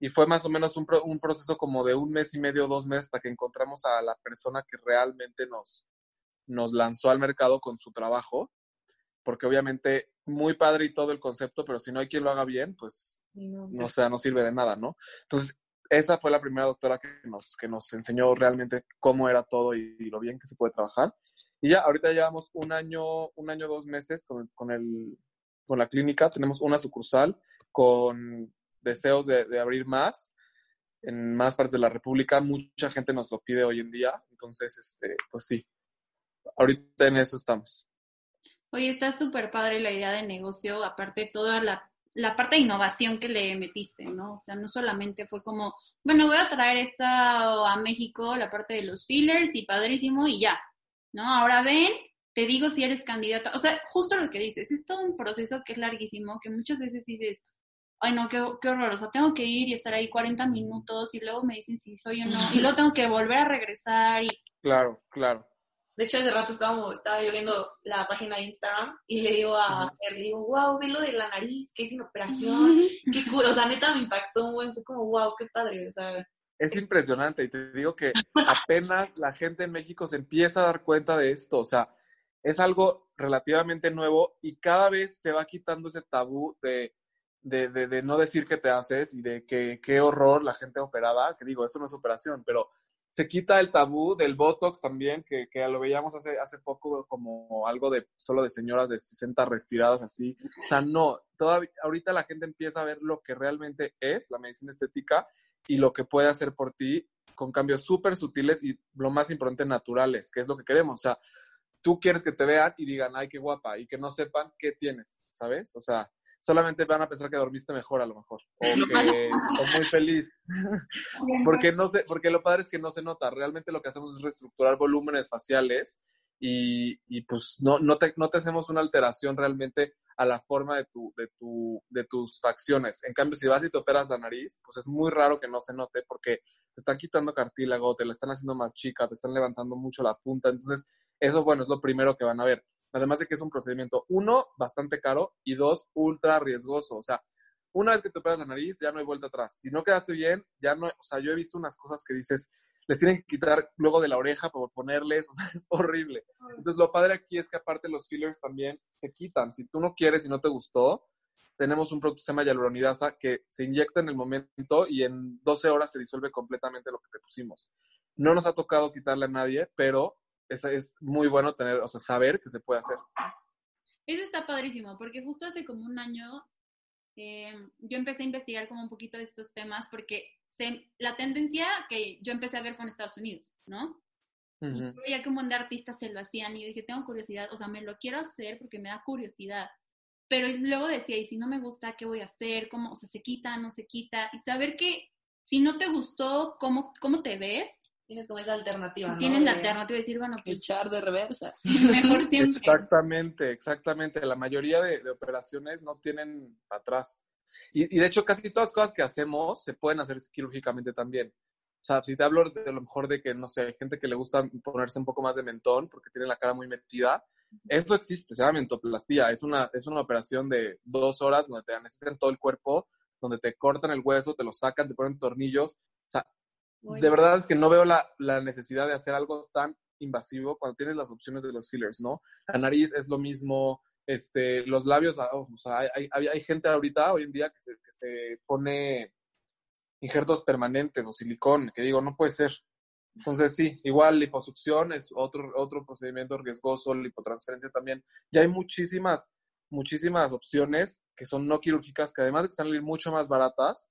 y 0.00 0.08
fue 0.08 0.26
más 0.26 0.44
o 0.44 0.48
menos 0.48 0.76
un, 0.76 0.86
un 1.04 1.20
proceso 1.20 1.56
como 1.56 1.84
de 1.84 1.94
un 1.94 2.10
mes 2.10 2.34
y 2.34 2.40
medio, 2.40 2.66
dos 2.66 2.86
meses, 2.86 3.06
hasta 3.06 3.20
que 3.20 3.28
encontramos 3.28 3.84
a 3.84 4.02
la 4.02 4.16
persona 4.16 4.64
que 4.66 4.78
realmente 4.84 5.46
nos, 5.46 5.86
nos 6.46 6.72
lanzó 6.72 7.10
al 7.10 7.18
mercado 7.18 7.60
con 7.60 7.78
su 7.78 7.92
trabajo 7.92 8.50
porque 9.24 9.46
obviamente 9.46 10.10
muy 10.26 10.54
padre 10.54 10.84
y 10.84 10.94
todo 10.94 11.10
el 11.12 11.18
concepto, 11.18 11.64
pero 11.64 11.80
si 11.80 11.90
no 11.90 12.00
hay 12.00 12.08
quien 12.08 12.24
lo 12.24 12.30
haga 12.30 12.44
bien, 12.44 12.74
pues 12.74 13.20
no, 13.34 13.88
sea, 13.88 14.08
no 14.08 14.18
sirve 14.18 14.42
de 14.42 14.52
nada, 14.52 14.76
¿no? 14.76 14.96
Entonces, 15.22 15.56
esa 15.90 16.18
fue 16.18 16.30
la 16.30 16.40
primera 16.40 16.66
doctora 16.66 16.98
que 16.98 17.08
nos, 17.24 17.56
que 17.56 17.68
nos 17.68 17.92
enseñó 17.92 18.34
realmente 18.34 18.84
cómo 19.00 19.28
era 19.28 19.42
todo 19.42 19.74
y, 19.74 19.96
lo 20.10 20.20
bien 20.20 20.38
que 20.38 20.46
se 20.46 20.56
puede 20.56 20.72
trabajar. 20.72 21.14
Y 21.60 21.70
ya, 21.70 21.80
ahorita 21.80 22.12
llevamos 22.12 22.50
un 22.52 22.72
año, 22.72 23.28
un 23.30 23.50
año, 23.50 23.68
dos 23.68 23.84
meses 23.84 24.24
con, 24.24 24.48
con, 24.54 24.70
el, 24.70 25.18
con 25.66 25.78
la 25.78 25.88
clínica. 25.88 26.30
Tenemos 26.30 26.60
una 26.60 26.78
sucursal 26.78 27.38
con 27.70 28.52
deseos 28.80 29.26
de, 29.26 29.44
de 29.46 29.60
abrir 29.60 29.86
más 29.86 30.30
en 31.02 31.36
más 31.36 31.54
partes 31.54 31.72
de 31.72 31.78
la 31.78 31.88
República. 31.88 32.40
Mucha 32.40 32.90
gente 32.90 33.12
nos 33.12 33.30
lo 33.30 33.40
pide 33.40 33.64
hoy 33.64 33.80
en 33.80 33.90
día. 33.90 34.22
Entonces, 34.30 34.76
este, 34.78 35.16
pues 35.30 35.44
sí, 35.46 35.66
ahorita 36.56 37.06
en 37.06 37.16
eso 37.16 37.36
estamos. 37.36 37.86
Oye, 38.74 38.88
está 38.88 39.12
súper 39.12 39.52
padre 39.52 39.78
la 39.78 39.92
idea 39.92 40.10
de 40.10 40.26
negocio, 40.26 40.82
aparte 40.82 41.30
toda 41.32 41.62
la, 41.62 41.88
la, 42.12 42.34
parte 42.34 42.56
de 42.56 42.62
innovación 42.62 43.20
que 43.20 43.28
le 43.28 43.54
metiste, 43.54 44.04
¿no? 44.04 44.32
O 44.32 44.36
sea, 44.36 44.56
no 44.56 44.66
solamente 44.66 45.28
fue 45.28 45.44
como, 45.44 45.76
bueno, 46.02 46.26
voy 46.26 46.36
a 46.36 46.48
traer 46.48 46.78
esta 46.78 47.72
a 47.72 47.76
México, 47.76 48.34
la 48.34 48.50
parte 48.50 48.74
de 48.74 48.82
los 48.82 49.06
fillers 49.06 49.54
y 49.54 49.64
padrísimo 49.64 50.26
y 50.26 50.40
ya, 50.40 50.60
¿no? 51.12 51.22
Ahora 51.22 51.62
ven, 51.62 51.92
te 52.34 52.46
digo 52.46 52.68
si 52.68 52.82
eres 52.82 53.04
candidato. 53.04 53.52
O 53.54 53.58
sea, 53.58 53.80
justo 53.90 54.16
lo 54.16 54.28
que 54.28 54.40
dices, 54.40 54.72
es 54.72 54.84
todo 54.84 55.02
un 55.06 55.16
proceso 55.16 55.62
que 55.64 55.74
es 55.74 55.78
larguísimo, 55.78 56.40
que 56.42 56.50
muchas 56.50 56.80
veces 56.80 57.06
dices, 57.06 57.44
ay 58.00 58.12
no, 58.12 58.28
qué, 58.28 58.44
qué 58.60 58.70
horror, 58.70 58.98
tengo 59.12 59.34
que 59.34 59.44
ir 59.44 59.68
y 59.68 59.74
estar 59.74 59.94
ahí 59.94 60.08
40 60.08 60.48
minutos 60.48 61.14
y 61.14 61.20
luego 61.20 61.44
me 61.44 61.54
dicen 61.54 61.78
si 61.78 61.96
soy 61.96 62.22
o 62.22 62.24
no, 62.24 62.40
y 62.52 62.58
luego 62.58 62.74
tengo 62.74 62.92
que 62.92 63.06
volver 63.06 63.38
a 63.38 63.48
regresar 63.48 64.24
y... 64.24 64.30
Claro, 64.60 65.00
claro. 65.10 65.46
De 65.96 66.04
hecho, 66.04 66.16
hace 66.16 66.30
rato 66.30 66.52
estábamos, 66.52 66.94
estaba 66.94 67.22
yo 67.22 67.30
viendo 67.30 67.52
la 67.84 68.06
página 68.08 68.36
de 68.36 68.42
Instagram 68.42 68.96
y 69.06 69.22
le 69.22 69.30
digo 69.30 69.54
a 69.56 69.92
él, 70.00 70.16
le 70.16 70.22
digo, 70.22 70.44
wow, 70.46 70.78
ve 70.78 70.88
lo 70.88 71.00
de 71.00 71.12
la 71.12 71.28
nariz, 71.28 71.72
que 71.74 71.86
sin 71.86 72.02
operación, 72.02 72.80
qué 73.12 73.24
cool. 73.30 73.44
O 73.44 73.52
sea, 73.52 73.66
neta 73.66 73.94
me 73.94 74.02
impactó 74.02 74.46
un 74.46 74.54
buen, 74.54 74.74
fue 74.74 74.82
como, 74.82 75.04
wow, 75.06 75.34
qué 75.38 75.46
padre. 75.52 75.86
O 75.86 75.92
sea, 75.92 76.26
es 76.58 76.74
impresionante 76.76 77.44
y 77.44 77.48
te 77.48 77.72
digo 77.72 77.94
que 77.94 78.12
apenas 78.46 79.10
la 79.16 79.32
gente 79.32 79.64
en 79.64 79.72
México 79.72 80.06
se 80.06 80.16
empieza 80.16 80.62
a 80.62 80.66
dar 80.66 80.82
cuenta 80.82 81.16
de 81.16 81.32
esto, 81.32 81.58
o 81.58 81.64
sea, 81.64 81.94
es 82.42 82.60
algo 82.60 83.08
relativamente 83.16 83.90
nuevo 83.90 84.36
y 84.40 84.56
cada 84.56 84.90
vez 84.90 85.20
se 85.20 85.32
va 85.32 85.44
quitando 85.46 85.88
ese 85.88 86.02
tabú 86.02 86.56
de, 86.62 86.94
de, 87.42 87.68
de, 87.68 88.02
no 88.02 88.16
decir 88.18 88.46
que 88.46 88.56
te 88.56 88.70
haces 88.70 89.14
y 89.14 89.22
de 89.22 89.44
que 89.46 89.80
qué 89.82 90.00
horror 90.00 90.44
la 90.44 90.54
gente 90.54 90.80
operada, 90.80 91.36
que 91.36 91.44
digo, 91.44 91.64
eso 91.64 91.78
no 91.78 91.86
es 91.86 91.92
operación, 91.92 92.44
pero 92.44 92.70
se 93.14 93.28
quita 93.28 93.60
el 93.60 93.70
tabú 93.70 94.16
del 94.16 94.34
Botox 94.34 94.80
también, 94.80 95.22
que, 95.22 95.46
que 95.48 95.64
lo 95.68 95.78
veíamos 95.78 96.16
hace, 96.16 96.36
hace 96.40 96.58
poco 96.58 97.06
como 97.06 97.64
algo 97.68 97.88
de 97.88 98.08
solo 98.18 98.42
de 98.42 98.50
señoras 98.50 98.88
de 98.88 98.98
60 98.98 99.44
respiradas 99.44 100.02
así. 100.02 100.36
O 100.64 100.68
sea, 100.68 100.80
no, 100.80 101.20
todavía, 101.36 101.70
ahorita 101.84 102.12
la 102.12 102.24
gente 102.24 102.44
empieza 102.44 102.80
a 102.80 102.84
ver 102.84 102.98
lo 103.02 103.22
que 103.22 103.36
realmente 103.36 103.94
es 104.00 104.32
la 104.32 104.40
medicina 104.40 104.72
estética 104.72 105.28
y 105.68 105.76
lo 105.76 105.92
que 105.92 106.02
puede 106.02 106.26
hacer 106.26 106.54
por 106.56 106.72
ti 106.72 107.08
con 107.36 107.52
cambios 107.52 107.84
súper 107.84 108.16
sutiles 108.16 108.64
y 108.64 108.76
lo 108.96 109.10
más 109.10 109.30
importante, 109.30 109.64
naturales, 109.64 110.28
que 110.28 110.40
es 110.40 110.48
lo 110.48 110.56
que 110.56 110.64
queremos. 110.64 110.94
O 110.94 111.02
sea, 111.02 111.18
tú 111.82 112.00
quieres 112.00 112.24
que 112.24 112.32
te 112.32 112.44
vean 112.44 112.74
y 112.78 112.84
digan, 112.84 113.12
ay, 113.14 113.28
qué 113.28 113.38
guapa, 113.38 113.78
y 113.78 113.86
que 113.86 113.96
no 113.96 114.10
sepan 114.10 114.52
qué 114.58 114.72
tienes, 114.72 115.22
¿sabes? 115.32 115.76
O 115.76 115.80
sea, 115.80 116.10
solamente 116.44 116.84
van 116.84 117.00
a 117.00 117.08
pensar 117.08 117.30
que 117.30 117.38
dormiste 117.38 117.72
mejor 117.72 118.02
a 118.02 118.06
lo 118.06 118.16
mejor, 118.16 118.42
o 118.58 118.62
que 119.16 119.30
o 119.30 119.76
muy 119.76 119.84
feliz. 119.86 120.28
porque, 121.44 121.72
no 121.72 121.88
sé, 121.88 122.04
porque 122.06 122.28
lo 122.28 122.42
padre 122.42 122.64
es 122.64 122.70
que 122.70 122.78
no 122.78 122.90
se 122.90 123.00
nota. 123.00 123.30
Realmente 123.30 123.72
lo 123.72 123.80
que 123.80 123.88
hacemos 123.88 124.14
es 124.14 124.22
reestructurar 124.22 124.76
volúmenes 124.76 125.30
faciales 125.30 125.98
y, 126.38 127.00
y 127.08 127.22
pues 127.22 127.56
no, 127.60 127.78
no, 127.78 127.96
te, 127.96 128.12
no 128.18 128.28
te 128.28 128.38
hacemos 128.38 128.68
una 128.68 128.82
alteración 128.82 129.38
realmente 129.38 129.94
a 130.18 130.26
la 130.26 130.38
forma 130.42 130.76
de, 130.76 130.84
tu, 130.84 131.14
de, 131.16 131.28
tu, 131.38 131.82
de 131.88 132.04
tus 132.04 132.38
facciones. 132.40 133.02
En 133.04 133.14
cambio, 133.14 133.38
si 133.38 133.48
vas 133.48 133.64
y 133.64 133.70
te 133.70 133.78
operas 133.78 134.10
la 134.10 134.18
nariz, 134.18 134.60
pues 134.62 134.76
es 134.76 134.86
muy 134.86 135.10
raro 135.10 135.40
que 135.40 135.48
no 135.48 135.62
se 135.62 135.72
note 135.72 136.02
porque 136.06 136.40
te 136.74 136.80
están 136.82 136.98
quitando 136.98 137.32
cartílago, 137.32 137.96
te 137.96 138.04
la 138.04 138.12
están 138.12 138.30
haciendo 138.30 138.54
más 138.54 138.74
chica, 138.74 139.08
te 139.08 139.14
están 139.14 139.32
levantando 139.32 139.76
mucho 139.76 140.02
la 140.02 140.14
punta. 140.14 140.50
Entonces, 140.50 140.84
eso, 141.18 141.42
bueno, 141.42 141.62
es 141.62 141.70
lo 141.70 141.80
primero 141.80 142.16
que 142.16 142.26
van 142.26 142.40
a 142.40 142.44
ver. 142.44 142.62
Además 142.94 143.18
de 143.18 143.26
que 143.26 143.34
es 143.34 143.40
un 143.40 143.50
procedimiento, 143.50 144.06
uno, 144.08 144.46
bastante 144.56 145.00
caro 145.00 145.34
y 145.42 145.56
dos, 145.56 145.88
ultra 145.94 146.38
riesgoso. 146.38 146.96
O 146.96 147.02
sea, 147.02 147.20
una 147.72 147.90
vez 147.90 148.02
que 148.02 148.10
te 148.10 148.20
operas 148.20 148.38
la 148.38 148.46
nariz, 148.46 148.78
ya 148.80 148.92
no 148.92 149.00
hay 149.00 149.04
vuelta 149.04 149.26
atrás. 149.26 149.58
Si 149.60 149.68
no 149.68 149.82
quedaste 149.82 150.12
bien, 150.12 150.46
ya 150.60 150.76
no, 150.76 150.86
o 150.86 151.02
sea, 151.02 151.18
yo 151.18 151.32
he 151.32 151.34
visto 151.34 151.58
unas 151.58 151.76
cosas 151.76 152.04
que 152.06 152.14
dices, 152.14 152.48
les 152.86 152.98
tienen 152.98 153.16
que 153.18 153.24
quitar 153.24 153.68
luego 153.76 154.00
de 154.00 154.06
la 154.06 154.16
oreja 154.16 154.48
por 154.50 154.70
ponerles, 154.72 155.26
o 155.30 155.34
sea, 155.34 155.50
es 155.52 155.66
horrible. 155.68 156.24
Entonces, 156.56 156.78
lo 156.78 156.92
padre 156.92 157.14
aquí 157.14 157.36
es 157.36 157.48
que 157.48 157.56
aparte 157.56 157.88
los 157.88 158.06
fillers 158.06 158.40
también 158.40 158.80
se 159.00 159.12
quitan. 159.12 159.52
Si 159.52 159.66
tú 159.66 159.80
no 159.80 159.94
quieres 159.94 160.24
y 160.24 160.28
no 160.28 160.40
te 160.40 160.48
gustó, 160.48 161.04
tenemos 161.56 161.90
un 161.90 161.98
producto 161.98 162.20
que 162.20 162.32
se 162.32 162.44
hialuronidasa 162.44 163.16
que 163.18 163.44
se 163.48 163.64
inyecta 163.64 164.00
en 164.00 164.08
el 164.08 164.16
momento 164.16 164.86
y 164.88 165.02
en 165.02 165.40
12 165.42 165.68
horas 165.68 165.90
se 165.90 165.98
disuelve 165.98 166.30
completamente 166.30 166.90
lo 166.92 166.98
que 166.98 167.10
te 167.12 167.18
pusimos. 167.18 167.70
No 168.16 168.34
nos 168.34 168.46
ha 168.46 168.52
tocado 168.52 168.92
quitarle 168.92 169.24
a 169.24 169.28
nadie, 169.28 169.68
pero 169.74 170.16
es, 170.48 170.64
es 170.64 170.94
muy 171.00 171.28
bueno 171.28 171.54
tener, 171.54 171.76
o 171.76 171.88
sea, 171.88 172.00
saber 172.00 172.40
que 172.40 172.50
se 172.50 172.60
puede 172.60 172.80
hacer. 172.80 172.96
Eso 174.06 174.22
está 174.22 174.46
padrísimo, 174.46 174.98
porque 174.98 175.22
justo 175.22 175.46
hace 175.46 175.64
como 175.64 175.84
un 175.84 175.98
año 175.98 176.44
eh, 177.16 177.54
yo 177.78 177.96
empecé 177.96 178.22
a 178.22 178.26
investigar 178.26 178.68
como 178.68 178.82
un 178.82 178.88
poquito 178.88 179.16
de 179.16 179.24
estos 179.24 179.52
temas, 179.52 179.86
porque 179.90 180.28
se, 180.50 180.90
la 180.98 181.16
tendencia 181.16 181.66
que 181.88 182.18
yo 182.22 182.32
empecé 182.32 182.56
a 182.56 182.62
ver 182.62 182.74
fue 182.74 182.84
en 182.84 182.90
Estados 182.90 183.16
Unidos, 183.16 183.54
¿no? 183.66 184.00
Y 184.60 184.80
veía 184.80 185.22
que 185.22 185.28
un 185.28 185.34
montón 185.34 185.50
de 185.50 185.56
artistas 185.56 185.98
se 185.98 186.08
lo 186.10 186.20
hacían 186.20 186.56
y 186.56 186.62
yo 186.62 186.68
dije, 186.68 186.82
tengo 186.82 187.04
curiosidad, 187.04 187.52
o 187.52 187.56
sea, 187.56 187.68
me 187.68 187.82
lo 187.82 187.98
quiero 187.98 188.18
hacer 188.18 188.58
porque 188.58 188.78
me 188.78 188.88
da 188.88 189.02
curiosidad. 189.04 189.68
Pero 190.26 190.48
luego 190.56 190.86
decía, 190.86 191.18
y 191.18 191.28
si 191.28 191.36
no 191.36 191.46
me 191.46 191.60
gusta, 191.60 191.96
¿qué 191.98 192.06
voy 192.06 192.20
a 192.20 192.24
hacer? 192.24 192.70
¿Cómo, 192.70 192.92
o 192.92 192.96
sea, 192.96 193.06
se 193.06 193.20
quita, 193.20 193.58
no 193.58 193.70
se 193.70 193.86
quita? 193.86 194.30
Y 194.32 194.38
saber 194.38 194.76
que 194.76 195.10
si 195.42 195.60
no 195.60 195.76
te 195.76 195.88
gustó 195.88 196.56
cómo, 196.58 196.94
cómo 196.98 197.22
te 197.22 197.36
ves, 197.36 197.82
Tienes 198.06 198.28
como 198.28 198.38
esa 198.38 198.52
alternativa, 198.52 199.12
¿no? 199.12 199.18
Tienes 199.18 199.42
la 199.42 199.52
alternativa 199.52 199.96
de 199.96 200.00
decir, 200.00 200.18
bueno, 200.18 200.36
pues... 200.44 200.56
Echar 200.56 200.90
de 200.90 201.00
reversa. 201.00 201.54
Mejor 201.90 202.24
siempre. 202.24 202.58
Exactamente, 202.58 203.50
exactamente. 203.50 204.24
La 204.26 204.36
mayoría 204.36 204.82
de, 204.82 205.08
operaciones 205.10 205.82
no 205.82 205.96
tienen 205.96 206.58
atrás. 206.68 207.22
Y, 207.72 207.96
y, 207.96 208.00
de 208.00 208.06
hecho, 208.06 208.24
casi 208.24 208.50
todas 208.50 208.68
las 208.68 208.72
cosas 208.72 208.92
que 208.92 209.02
hacemos 209.02 209.62
se 209.62 209.74
pueden 209.74 210.00
hacer 210.00 210.18
quirúrgicamente 210.32 210.92
también. 210.92 211.32
O 211.84 211.86
sea, 211.86 212.02
si 212.02 212.16
te 212.16 212.24
hablo 212.24 212.48
de, 212.48 212.72
lo 212.72 212.80
mejor 212.80 213.06
de 213.08 213.20
que, 213.20 213.34
no 213.34 213.46
sé, 213.46 213.60
hay 213.60 213.74
gente 213.78 213.98
que 213.98 214.08
le 214.08 214.14
gusta 214.14 214.42
ponerse 214.62 214.98
un 214.98 215.04
poco 215.04 215.20
más 215.20 215.36
de 215.36 215.42
mentón 215.42 215.88
porque 215.88 216.08
tiene 216.10 216.26
la 216.26 216.36
cara 216.36 216.54
muy 216.54 216.66
metida, 216.66 217.22
eso 217.68 217.94
existe, 217.94 218.34
se 218.34 218.42
llama 218.42 218.54
mentoplastía. 218.54 219.30
Es 219.30 219.42
una, 219.42 219.70
es 219.72 219.86
una 219.86 220.00
operación 220.00 220.48
de 220.48 220.78
dos 220.82 221.20
horas 221.20 221.46
donde 221.46 221.62
te 221.62 221.74
anestesian 221.74 222.18
todo 222.18 222.30
el 222.30 222.38
cuerpo, 222.38 222.88
donde 223.20 223.38
te 223.38 223.54
cortan 223.54 223.90
el 223.90 224.00
hueso, 224.02 224.34
te 224.34 224.44
lo 224.44 224.52
sacan, 224.52 224.88
te 224.88 224.94
ponen 224.94 225.18
tornillos. 225.18 225.76
O 225.76 226.10
sea, 226.10 226.26
de 226.84 227.10
verdad 227.10 227.38
es 227.38 227.46
que 227.46 227.54
no 227.54 227.70
veo 227.70 227.84
la, 227.84 228.06
la, 228.18 228.40
necesidad 228.40 228.86
de 228.86 228.94
hacer 228.94 229.14
algo 229.14 229.48
tan 229.52 229.76
invasivo 230.00 230.58
cuando 230.58 230.76
tienes 230.76 230.96
las 230.96 231.10
opciones 231.10 231.42
de 231.42 231.52
los 231.52 231.70
fillers, 231.70 232.00
¿no? 232.00 232.20
La 232.48 232.58
nariz 232.58 232.92
es 232.92 233.08
lo 233.08 233.18
mismo, 233.18 233.82
este, 234.06 234.66
los 234.66 234.84
labios, 234.84 235.18
ah, 235.18 235.30
o 235.32 235.48
sea, 235.56 235.78
hay, 235.78 236.08
hay, 236.12 236.26
hay, 236.28 236.40
gente 236.42 236.68
ahorita, 236.68 237.12
hoy 237.12 237.22
en 237.22 237.32
día, 237.32 237.50
que 237.50 237.60
se, 237.60 237.72
que 237.72 237.92
se 237.92 238.40
pone 238.46 239.12
injertos 240.02 240.42
permanentes 240.42 241.04
o 241.06 241.12
silicón, 241.12 241.70
que 241.74 241.82
digo, 241.82 242.00
no 242.02 242.14
puede 242.16 242.30
ser. 242.30 242.52
Entonces, 243.16 243.54
sí, 243.54 243.80
igual 243.84 244.18
liposucción 244.18 244.92
es 244.92 245.08
otro, 245.14 245.52
otro 245.56 245.86
procedimiento 245.86 246.36
riesgoso, 246.36 246.94
lipotransferencia 246.94 247.70
también. 247.70 248.04
Ya 248.30 248.42
hay 248.42 248.48
muchísimas, 248.48 249.30
muchísimas 249.70 250.32
opciones 250.32 251.00
que 251.16 251.24
son 251.24 251.46
no 251.46 251.60
quirúrgicas, 251.60 252.12
que 252.12 252.22
además 252.22 252.42
de 252.42 252.48
que 252.48 252.52
están 252.52 252.84
mucho 252.84 253.12
más 253.12 253.28
baratas, 253.28 253.88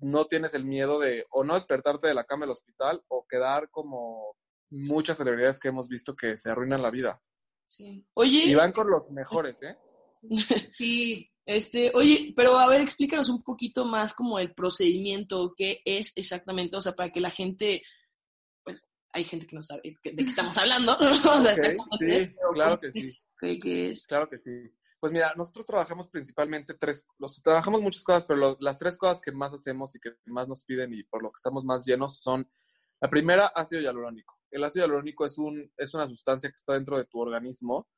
no 0.00 0.26
tienes 0.26 0.54
el 0.54 0.64
miedo 0.64 0.98
de 0.98 1.26
o 1.30 1.44
no 1.44 1.54
despertarte 1.54 2.08
de 2.08 2.14
la 2.14 2.24
cama 2.24 2.44
del 2.44 2.52
hospital 2.52 3.02
o 3.08 3.26
quedar 3.28 3.70
como 3.70 4.36
muchas 4.70 5.18
celebridades 5.18 5.58
que 5.58 5.68
hemos 5.68 5.88
visto 5.88 6.16
que 6.16 6.38
se 6.38 6.50
arruinan 6.50 6.82
la 6.82 6.90
vida. 6.90 7.20
Sí. 7.64 8.06
Oye. 8.14 8.44
Y 8.44 8.54
van 8.54 8.72
con 8.72 8.90
los 8.90 9.10
mejores, 9.10 9.62
¿eh? 9.62 9.76
Sí. 10.70 11.28
Este, 11.44 11.90
oye, 11.94 12.32
pero 12.36 12.58
a 12.58 12.68
ver, 12.68 12.80
explícanos 12.80 13.28
un 13.28 13.42
poquito 13.42 13.84
más 13.84 14.14
como 14.14 14.38
el 14.38 14.54
procedimiento, 14.54 15.54
qué 15.56 15.80
es 15.84 16.12
exactamente, 16.14 16.76
o 16.76 16.80
sea, 16.80 16.92
para 16.92 17.10
que 17.10 17.20
la 17.20 17.30
gente, 17.30 17.82
pues, 18.62 18.86
hay 19.12 19.24
gente 19.24 19.46
que 19.46 19.56
no 19.56 19.62
sabe 19.62 19.82
de 19.82 19.96
qué 20.00 20.22
estamos 20.22 20.56
hablando, 20.56 20.96
sí, 21.98 22.32
claro 22.54 22.78
que 22.78 22.92
sí. 22.92 23.26
¿Qué, 23.40 23.88
es? 23.88 24.06
Claro 24.06 24.28
que 24.30 24.38
sí. 24.38 24.52
Pues 25.02 25.12
mira, 25.12 25.34
nosotros 25.36 25.66
trabajamos 25.66 26.08
principalmente 26.10 26.74
tres, 26.74 27.04
los, 27.18 27.42
trabajamos 27.42 27.82
muchas 27.82 28.04
cosas, 28.04 28.24
pero 28.24 28.56
las 28.60 28.78
tres 28.78 28.96
cosas 28.96 29.20
que 29.20 29.32
más 29.32 29.52
hacemos 29.52 29.96
y 29.96 29.98
que 29.98 30.12
más 30.26 30.46
nos 30.46 30.62
piden 30.64 30.94
y 30.94 31.02
por 31.02 31.24
lo 31.24 31.32
que 31.32 31.38
estamos 31.38 31.64
más 31.64 31.84
llenos 31.84 32.20
son, 32.20 32.48
la 33.00 33.10
primera, 33.10 33.48
ácido 33.48 33.82
hialurónico. 33.82 34.38
El 34.48 34.62
ácido 34.62 34.84
hialurónico 34.84 35.26
es, 35.26 35.38
un, 35.38 35.72
es 35.76 35.92
una 35.92 36.06
sustancia 36.06 36.48
que 36.50 36.54
está 36.54 36.74
dentro 36.74 36.98
de 36.98 37.06
tu 37.06 37.18
organismo 37.18 37.88